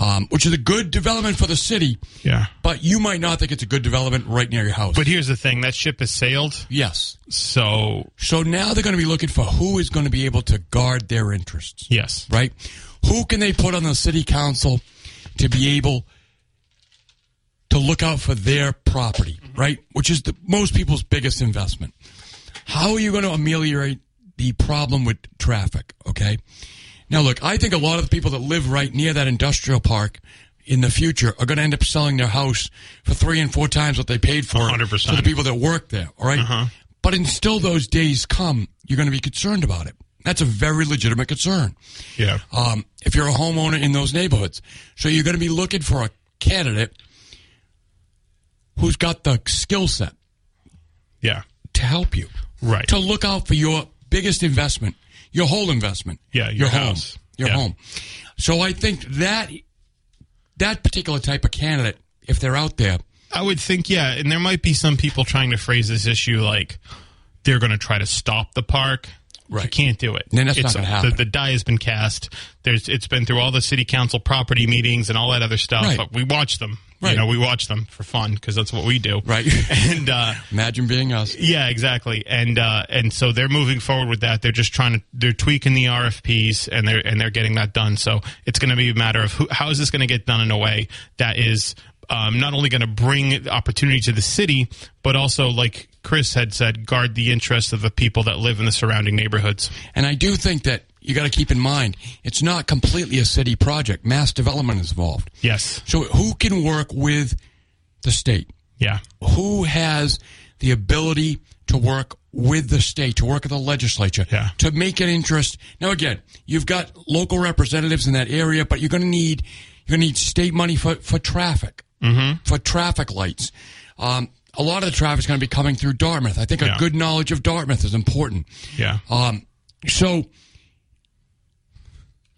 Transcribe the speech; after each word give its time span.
um, 0.00 0.26
which 0.30 0.46
is 0.46 0.52
a 0.52 0.58
good 0.58 0.90
development 0.90 1.36
for 1.36 1.46
the 1.46 1.54
city. 1.56 1.96
Yeah. 2.22 2.46
But 2.62 2.82
you 2.82 2.98
might 2.98 3.20
not 3.20 3.38
think 3.38 3.52
it's 3.52 3.62
a 3.62 3.66
good 3.66 3.82
development 3.82 4.26
right 4.26 4.50
near 4.50 4.64
your 4.64 4.72
house. 4.74 4.96
But 4.96 5.06
here's 5.06 5.28
the 5.28 5.36
thing: 5.36 5.60
that 5.60 5.74
ship 5.74 6.00
has 6.00 6.10
sailed. 6.10 6.66
yes. 6.68 7.18
So 7.28 8.10
So 8.16 8.42
now 8.42 8.74
they're 8.74 8.82
going 8.82 8.96
to 8.96 9.02
be 9.02 9.08
looking 9.08 9.28
for 9.28 9.44
who 9.44 9.78
is 9.78 9.88
going 9.90 10.06
to 10.06 10.10
be 10.10 10.26
able 10.26 10.42
to 10.42 10.58
guard 10.58 11.08
their 11.08 11.32
interests. 11.32 11.86
yes, 11.88 12.26
Right? 12.30 12.52
Who 13.06 13.24
can 13.24 13.38
they 13.40 13.52
put 13.52 13.74
on 13.74 13.84
the 13.84 13.94
city 13.94 14.24
council 14.24 14.80
to 15.38 15.48
be 15.48 15.76
able 15.78 16.04
to 17.70 17.78
look 17.78 18.02
out 18.02 18.20
for 18.20 18.34
their 18.34 18.72
property, 18.72 19.40
right? 19.56 19.78
Which 19.92 20.10
is 20.10 20.22
the, 20.22 20.34
most 20.46 20.74
people's 20.74 21.02
biggest 21.02 21.40
investment. 21.40 21.94
How 22.66 22.92
are 22.92 23.00
you 23.00 23.12
going 23.12 23.24
to 23.24 23.30
ameliorate 23.30 24.00
the 24.36 24.52
problem 24.52 25.04
with 25.04 25.18
traffic? 25.38 25.94
Okay. 26.06 26.38
Now, 27.08 27.20
look, 27.22 27.42
I 27.42 27.56
think 27.56 27.74
a 27.74 27.78
lot 27.78 27.98
of 27.98 28.04
the 28.04 28.10
people 28.10 28.32
that 28.32 28.40
live 28.40 28.70
right 28.70 28.92
near 28.92 29.12
that 29.12 29.26
industrial 29.26 29.80
park 29.80 30.18
in 30.64 30.80
the 30.80 30.90
future 30.90 31.34
are 31.38 31.46
going 31.46 31.58
to 31.58 31.64
end 31.64 31.74
up 31.74 31.82
selling 31.82 32.16
their 32.16 32.28
house 32.28 32.70
for 33.04 33.14
three 33.14 33.40
and 33.40 33.52
four 33.52 33.66
times 33.66 33.98
what 33.98 34.06
they 34.06 34.18
paid 34.18 34.46
for 34.46 34.68
it 34.68 34.72
100%. 34.72 35.10
to 35.10 35.16
the 35.16 35.22
people 35.22 35.42
that 35.44 35.54
work 35.54 35.88
there. 35.88 36.08
All 36.18 36.26
right? 36.26 36.68
But 37.02 37.14
until 37.14 37.58
those 37.58 37.88
days 37.88 38.26
come, 38.26 38.68
you're 38.86 38.96
going 38.96 39.08
to 39.08 39.12
be 39.12 39.20
concerned 39.20 39.64
about 39.64 39.86
it. 39.86 39.94
That's 40.24 40.42
a 40.42 40.44
very 40.44 40.84
legitimate 40.84 41.28
concern 41.28 41.74
yeah, 42.18 42.40
um, 42.52 42.84
if 43.06 43.14
you're 43.14 43.28
a 43.28 43.32
homeowner 43.32 43.80
in 43.80 43.92
those 43.92 44.12
neighborhoods. 44.12 44.60
So 44.96 45.08
you're 45.08 45.24
going 45.24 45.34
to 45.34 45.40
be 45.40 45.48
looking 45.48 45.80
for 45.80 46.02
a 46.02 46.10
candidate 46.40 46.94
who's 48.80 48.96
got 48.96 49.24
the 49.24 49.40
skill 49.46 49.88
set 49.88 50.12
yeah, 51.20 51.42
to 51.74 51.82
help 51.82 52.16
you, 52.16 52.28
right. 52.62 52.86
to 52.88 52.98
look 52.98 53.24
out 53.24 53.46
for 53.46 53.54
your 53.54 53.86
biggest 54.08 54.42
investment, 54.42 54.96
your 55.32 55.46
whole 55.46 55.70
investment. 55.70 56.20
Yeah, 56.32 56.50
your 56.50 56.68
home, 56.68 56.80
house. 56.88 57.18
your 57.36 57.48
Yeah. 57.48 57.54
home. 57.54 57.76
So 58.38 58.60
I 58.60 58.72
think 58.72 59.04
that 59.16 59.50
that 60.56 60.82
particular 60.82 61.18
type 61.18 61.44
of 61.44 61.50
candidate, 61.50 61.98
if 62.26 62.40
they're 62.40 62.56
out 62.56 62.76
there, 62.76 62.98
I 63.32 63.42
would 63.42 63.60
think, 63.60 63.88
yeah, 63.88 64.12
and 64.12 64.30
there 64.30 64.40
might 64.40 64.62
be 64.62 64.72
some 64.72 64.96
people 64.96 65.24
trying 65.24 65.50
to 65.50 65.56
phrase 65.56 65.88
this 65.88 66.06
issue 66.06 66.40
like 66.40 66.78
they're 67.44 67.58
going 67.60 67.70
to 67.70 67.78
try 67.78 67.98
to 67.98 68.06
stop 68.06 68.54
the 68.54 68.62
park. 68.62 69.08
Right. 69.48 69.64
You 69.64 69.70
can't 69.70 69.98
do 69.98 70.14
it. 70.14 70.26
Then 70.30 70.46
that's 70.46 70.58
It's- 70.58 70.74
not 70.74 70.80
gonna 70.84 70.94
happen. 70.94 71.10
The, 71.10 71.16
the 71.16 71.24
die 71.24 71.50
has 71.52 71.64
been 71.64 71.78
cast. 71.78 72.32
There's, 72.62 72.88
it's 72.88 73.08
been 73.08 73.26
through 73.26 73.40
all 73.40 73.50
the 73.50 73.60
city 73.60 73.84
council 73.84 74.20
property 74.20 74.66
meetings 74.66 75.08
and 75.08 75.18
all 75.18 75.30
that 75.32 75.42
other 75.42 75.56
stuff. 75.58 75.82
Right. 75.84 75.96
But 75.96 76.12
we 76.12 76.22
watch 76.24 76.58
them. 76.58 76.78
Right. 77.00 77.12
You 77.12 77.16
know, 77.16 77.26
we 77.26 77.38
watch 77.38 77.68
them 77.68 77.86
for 77.86 78.02
fun 78.02 78.34
because 78.34 78.54
that's 78.54 78.72
what 78.72 78.84
we 78.84 78.98
do. 78.98 79.20
Right. 79.24 79.46
And 79.70 80.10
uh, 80.10 80.34
imagine 80.52 80.86
being 80.86 81.12
us. 81.12 81.34
yeah, 81.34 81.68
exactly. 81.68 82.24
And 82.26 82.58
uh, 82.58 82.84
and 82.88 83.12
so 83.12 83.32
they're 83.32 83.48
moving 83.48 83.80
forward 83.80 84.08
with 84.08 84.20
that. 84.20 84.42
They're 84.42 84.52
just 84.52 84.72
trying 84.72 84.94
to 84.94 85.02
they're 85.12 85.32
tweaking 85.32 85.74
the 85.74 85.86
RFPs 85.86 86.68
and 86.70 86.86
they're 86.86 87.04
and 87.04 87.20
they're 87.20 87.30
getting 87.30 87.54
that 87.54 87.72
done. 87.72 87.96
So 87.96 88.20
it's 88.46 88.58
going 88.58 88.70
to 88.70 88.76
be 88.76 88.90
a 88.90 88.94
matter 88.94 89.22
of 89.22 89.32
who, 89.32 89.48
how 89.50 89.70
is 89.70 89.78
this 89.78 89.90
going 89.90 90.00
to 90.00 90.06
get 90.06 90.26
done 90.26 90.40
in 90.40 90.50
a 90.50 90.58
way 90.58 90.88
that 91.16 91.38
is 91.38 91.74
um, 92.10 92.40
not 92.40 92.52
only 92.52 92.68
going 92.68 92.80
to 92.80 92.86
bring 92.86 93.48
opportunity 93.48 94.00
to 94.00 94.12
the 94.12 94.22
city, 94.22 94.68
but 95.02 95.16
also 95.16 95.48
like 95.48 95.88
Chris 96.02 96.34
had 96.34 96.52
said, 96.52 96.86
guard 96.86 97.14
the 97.14 97.32
interests 97.32 97.72
of 97.72 97.82
the 97.82 97.90
people 97.90 98.24
that 98.24 98.38
live 98.38 98.58
in 98.58 98.66
the 98.66 98.72
surrounding 98.72 99.16
neighborhoods. 99.16 99.70
And 99.94 100.04
I 100.04 100.14
do 100.14 100.34
think 100.34 100.64
that 100.64 100.84
you 101.00 101.14
got 101.14 101.24
to 101.24 101.30
keep 101.30 101.50
in 101.50 101.58
mind 101.58 101.96
it's 102.24 102.42
not 102.42 102.66
completely 102.66 103.18
a 103.18 103.24
city 103.24 103.56
project. 103.56 104.04
MassDevelopment 104.04 104.80
is 104.80 104.90
involved. 104.90 105.30
Yes. 105.40 105.82
So 105.86 106.02
who 106.02 106.34
can 106.34 106.62
work 106.64 106.92
with 106.92 107.40
the 108.02 108.10
state? 108.10 108.50
Yeah. 108.78 108.98
Who 109.34 109.64
has 109.64 110.18
the 110.58 110.70
ability 110.72 111.38
to 111.68 111.76
work 111.76 112.16
with 112.32 112.70
the 112.70 112.80
state, 112.80 113.16
to 113.16 113.24
work 113.24 113.44
with 113.44 113.50
the 113.50 113.58
legislature, 113.58 114.26
Yeah. 114.30 114.50
to 114.58 114.70
make 114.70 115.00
an 115.00 115.08
interest? 115.08 115.58
Now, 115.80 115.90
again, 115.90 116.20
you've 116.46 116.66
got 116.66 116.90
local 117.08 117.38
representatives 117.38 118.06
in 118.06 118.12
that 118.14 118.30
area, 118.30 118.64
but 118.64 118.80
you're 118.80 118.88
going 118.88 119.02
to 119.02 119.08
need 119.08 119.42
you're 119.86 119.96
going 119.96 120.02
to 120.02 120.06
need 120.06 120.16
state 120.16 120.54
money 120.54 120.76
for 120.76 120.96
for 120.96 121.18
traffic, 121.18 121.84
mm-hmm. 122.02 122.38
for 122.44 122.58
traffic 122.58 123.10
lights. 123.12 123.50
Um, 123.98 124.28
a 124.54 124.62
lot 124.62 124.82
of 124.82 124.90
the 124.90 124.96
traffic 124.96 125.20
is 125.20 125.26
going 125.26 125.38
to 125.38 125.44
be 125.44 125.48
coming 125.48 125.74
through 125.74 125.94
Dartmouth. 125.94 126.38
I 126.38 126.44
think 126.44 126.62
a 126.62 126.74
good 126.78 126.94
knowledge 126.94 127.32
of 127.32 127.42
Dartmouth 127.42 127.84
is 127.84 127.94
important. 127.94 128.46
Yeah. 128.76 128.98
Um, 129.08 129.46
so, 129.86 130.26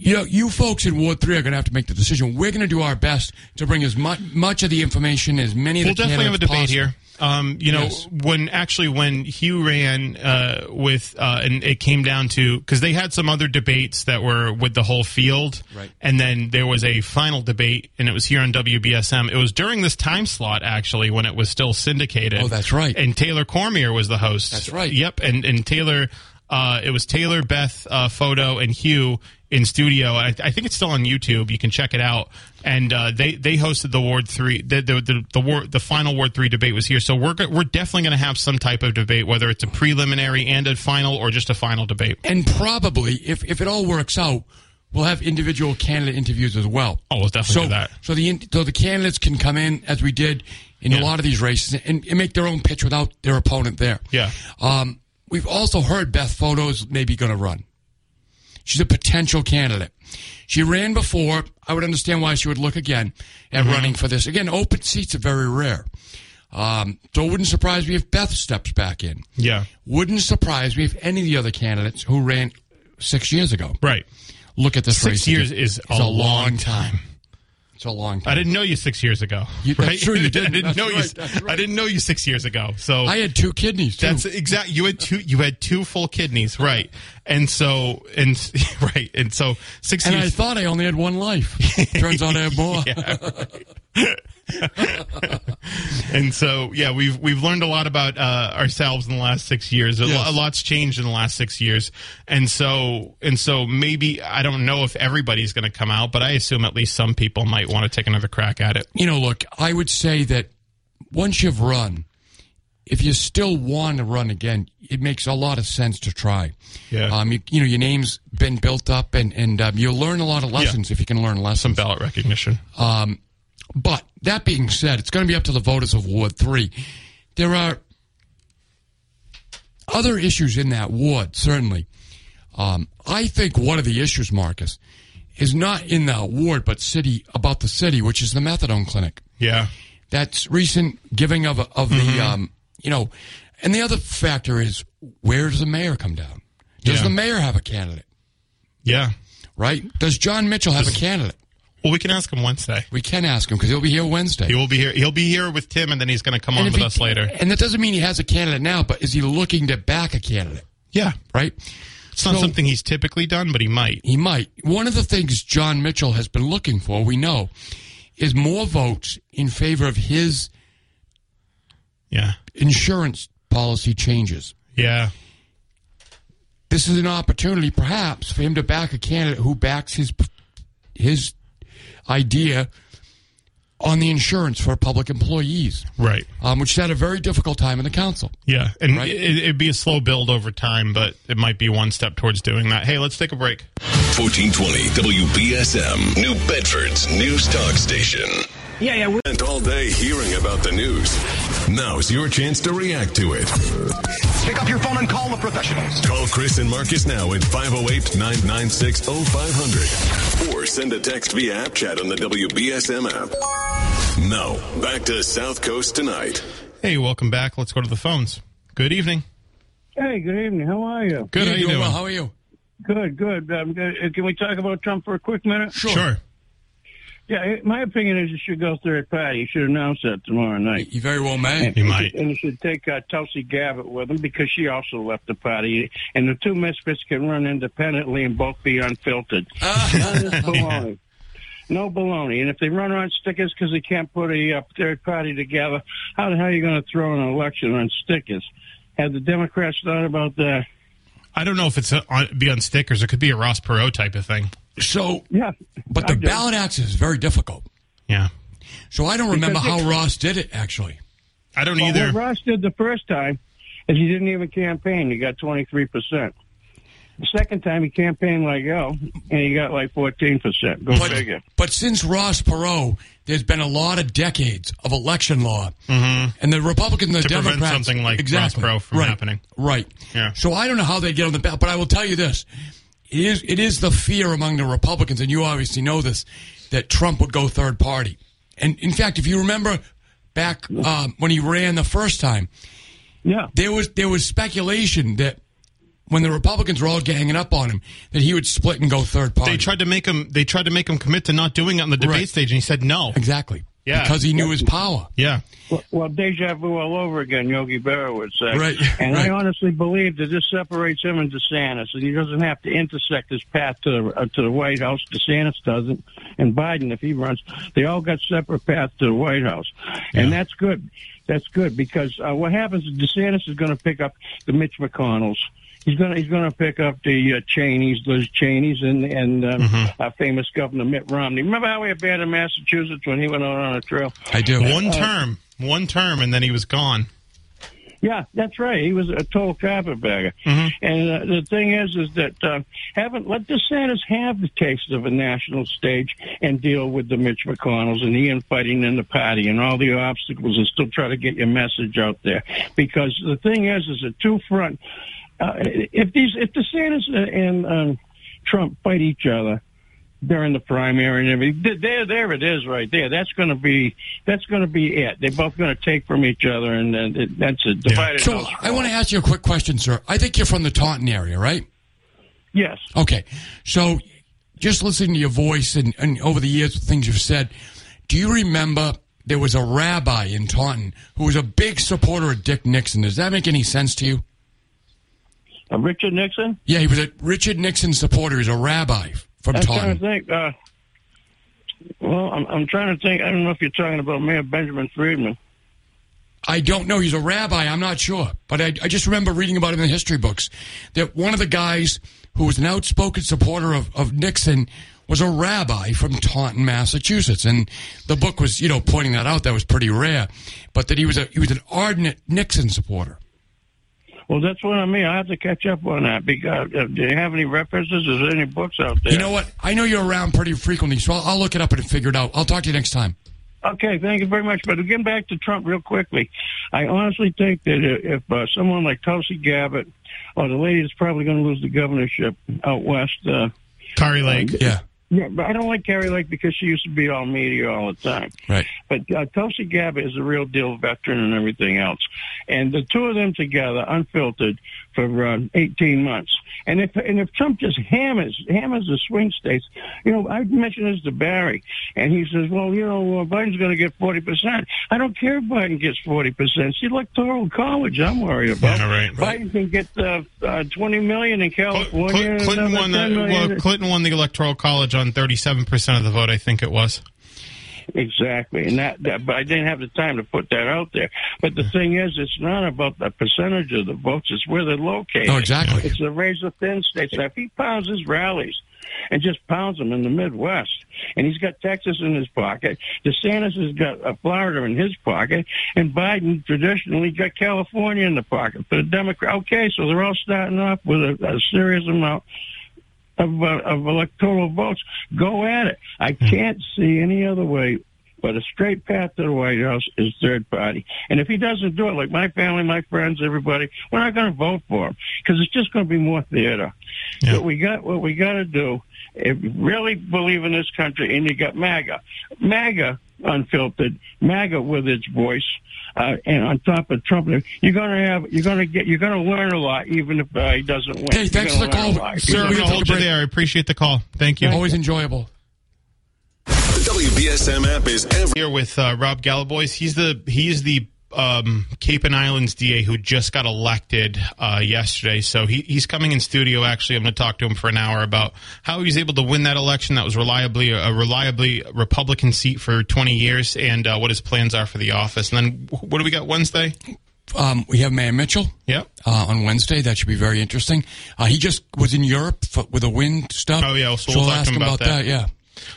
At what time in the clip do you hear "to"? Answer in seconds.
1.52-1.56, 1.66-1.72, 2.60-2.66, 3.56-3.66, 12.30-12.58, 38.18-38.24, 57.32-57.36, 105.64-105.70, 107.84-107.88, 113.98-114.04, 116.00-116.12, 125.26-125.30, 125.44-125.52, 156.38-156.44, 159.66-159.76, 178.54-178.62, 202.62-202.72, 203.14-203.34, 215.04-215.12, 217.82-217.88, 246.82-246.88, 277.28-277.34, 299.78-299.86, 300.64-300.70, 301.26-301.32, 312.62-312.70, 313.82-313.90, 314.34-314.42, 318.98-319.06, 323.76-323.82, 351.08-351.16, 363.48-363.54, 364.62-364.68, 365.74-365.82, 368.86-368.92, 375.14-375.20, 383.96-384.06, 389.98-390.00, 392.96-393.02, 415.26-415.36, 422.62-422.70, 425.28-425.36, 431.42-431.44, 436.84-436.90, 451.04-451.10, 453.70-453.76, 470.16-470.24, 499.16-499.24, 504.32-504.38, 505.84-505.88, 508.34-508.44, 517.90-518.06, 518.58-518.66, 519.24-519.30, 522.66-522.70, 522.70-522.74, 537.14-537.22, 537.38-537.46, 539.14-539.22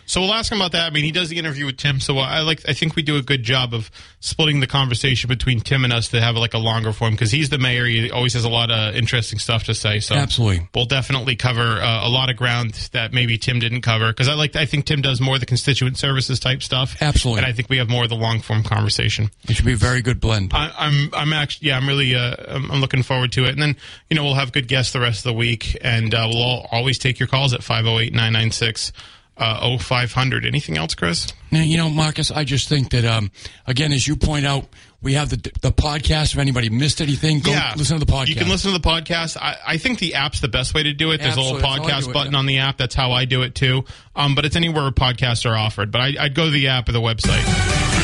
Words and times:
So 0.06 0.22
we'll 0.22 0.34
ask 0.34 0.52
him 0.52 0.60
about 0.60 0.72
that. 0.74 0.88
I 0.88 0.90
mean, 0.90 1.04
he 1.04 1.12
does 1.12 1.30
the 1.30 1.38
interview 1.38 1.66
with 1.66 1.78
Tim, 1.78 2.00
so 2.00 2.18
I 2.18 2.42
like. 2.42 2.68
I 2.68 2.74
think 2.74 2.96
we 2.96 3.02
do 3.02 3.18
a 3.18 3.22
good 3.22 3.44
job 3.44 3.74
of 3.74 3.92
splitting 4.20 4.60
the 4.60 4.68
conversation 4.68 5.28
between 5.28 5.60
Tim 5.60 5.84
and 5.84 5.94
us 5.94 6.10
to 6.10 6.22
have 6.22 6.36
like 6.36 6.54
a 6.54 6.58
longer 6.58 6.92
form 6.94 7.14
because 7.14 7.32
he's 7.32 7.50
the 7.50 7.58
mayor. 7.58 7.86
He 7.86 8.12
always 8.12 8.34
has 8.34 8.46
a 8.46 8.50
lot 8.50 8.72
of 8.72 8.96
interesting 8.96 9.40
stuff 9.40 9.66
to 9.66 9.74
say. 9.74 10.00
So 10.00 10.16
Absolutely. 10.16 10.68
we'll 10.74 10.86
definitely 10.86 11.36
cover 11.36 11.62
uh, 11.62 12.08
a 12.08 12.10
lot 12.10 12.30
of 12.30 12.38
ground 12.38 12.74
that 12.94 13.14
maybe 13.14 13.38
Tim 13.38 13.60
didn't 13.60 13.82
cover 13.82 14.08
because 14.12 14.28
I 14.28 14.34
like. 14.34 14.56
I 14.56 14.66
think 14.66 14.86
Tim 14.86 15.02
does 15.02 15.22
more 15.22 15.36
of 15.36 15.40
the 15.40 15.46
constituent 15.46 15.98
services 15.98 16.40
type 16.40 16.64
stuff. 16.64 17.02
Absolutely. 17.02 17.44
and 17.44 17.48
I 17.48 17.54
think 17.54 17.70
we 17.70 17.78
have 17.78 17.90
more 17.90 18.04
of 18.04 18.10
the 18.10 18.16
long 18.16 18.42
form 18.42 18.64
conversation. 18.64 19.32
It 19.48 19.56
should 19.56 19.66
be 19.66 19.74
a 19.74 19.78
very 19.78 20.02
good 20.02 20.20
blend. 20.20 20.52
I, 20.54 20.72
I'm 20.78 21.10
I'm 21.14 21.34
actually 21.34 21.70
yeah 21.70 21.78
I'm 21.78 21.88
really 21.88 22.16
uh, 22.16 22.36
I'm, 22.48 22.72
I'm 22.72 22.82
looking 22.82 23.04
forward 23.04 23.32
to 23.34 23.46
it 23.46 23.50
and 23.50 23.62
then 23.62 23.76
you 24.10 24.16
know 24.16 24.24
we'll 24.24 24.36
have 24.36 24.52
good 24.52 24.68
guests 24.68 24.94
the 24.94 25.00
rest 25.00 25.20
of 25.20 25.32
the 25.32 25.38
week 25.38 25.78
and 25.82 26.14
uh, 26.14 26.28
we'll 26.30 26.42
all, 26.42 26.68
always 26.72 26.98
take 26.98 27.20
your 27.20 27.28
calls 27.28 27.54
at 27.54 27.62
508-996 27.62 28.92
uh, 29.38 29.78
0500 29.78 30.46
anything 30.46 30.78
else 30.78 30.96
Chris 30.96 31.28
Now, 31.52 31.62
you 31.62 31.78
know, 31.78 31.90
Marcus, 31.90 32.32
I 32.32 32.44
just 32.44 32.70
think 32.70 32.92
that, 32.92 33.06
um, 33.06 33.32
again, 33.68 33.92
as 33.92 34.08
you 34.08 34.16
point 34.16 34.46
out, 34.46 34.66
we 35.02 35.14
have 35.14 35.30
the 35.30 35.38
the 35.62 35.72
podcast. 35.72 36.34
If 36.34 36.40
anybody 36.40 36.70
missed 36.70 37.00
anything, 37.00 37.40
go 37.40 37.56
listen 37.78 38.00
to 38.00 38.04
the 38.04 38.12
podcast. 38.12 38.28
You 38.30 38.36
can 38.36 38.50
listen 38.50 38.74
to 38.74 38.78
the 38.78 38.84
podcast. 38.84 39.38
I, 39.38 39.58
I 39.66 39.78
think 39.78 40.00
the 40.00 40.16
app's 40.16 40.40
the 40.40 40.48
best 40.48 40.74
way 40.74 40.82
to 40.82 40.94
do 40.94 41.12
it. 41.12 41.18
There's 41.18 41.38
Absolutely. 41.38 41.62
a 41.62 41.68
little 41.68 41.86
podcast 41.86 42.04
do 42.06 42.10
it, 42.10 42.14
button 42.14 42.34
yeah. 42.34 42.40
on 42.40 42.46
the 42.48 42.58
app. 42.58 42.78
That's 42.78 42.96
how 42.96 43.12
I 43.12 43.26
do 43.26 43.44
it 43.44 43.54
too. 43.54 43.86
Um, 44.16 44.34
but 44.34 44.46
it's 44.46 44.56
anywhere 44.56 44.90
podcasts 44.90 45.50
are 45.50 45.56
offered. 45.56 45.92
But 45.92 46.02
I, 46.02 46.14
I'd 46.20 46.34
go 46.34 46.46
to 46.46 46.52
the 46.52 46.70
app 46.70 46.90
or 46.90 46.94
the 46.94 47.02
website. 47.02 47.95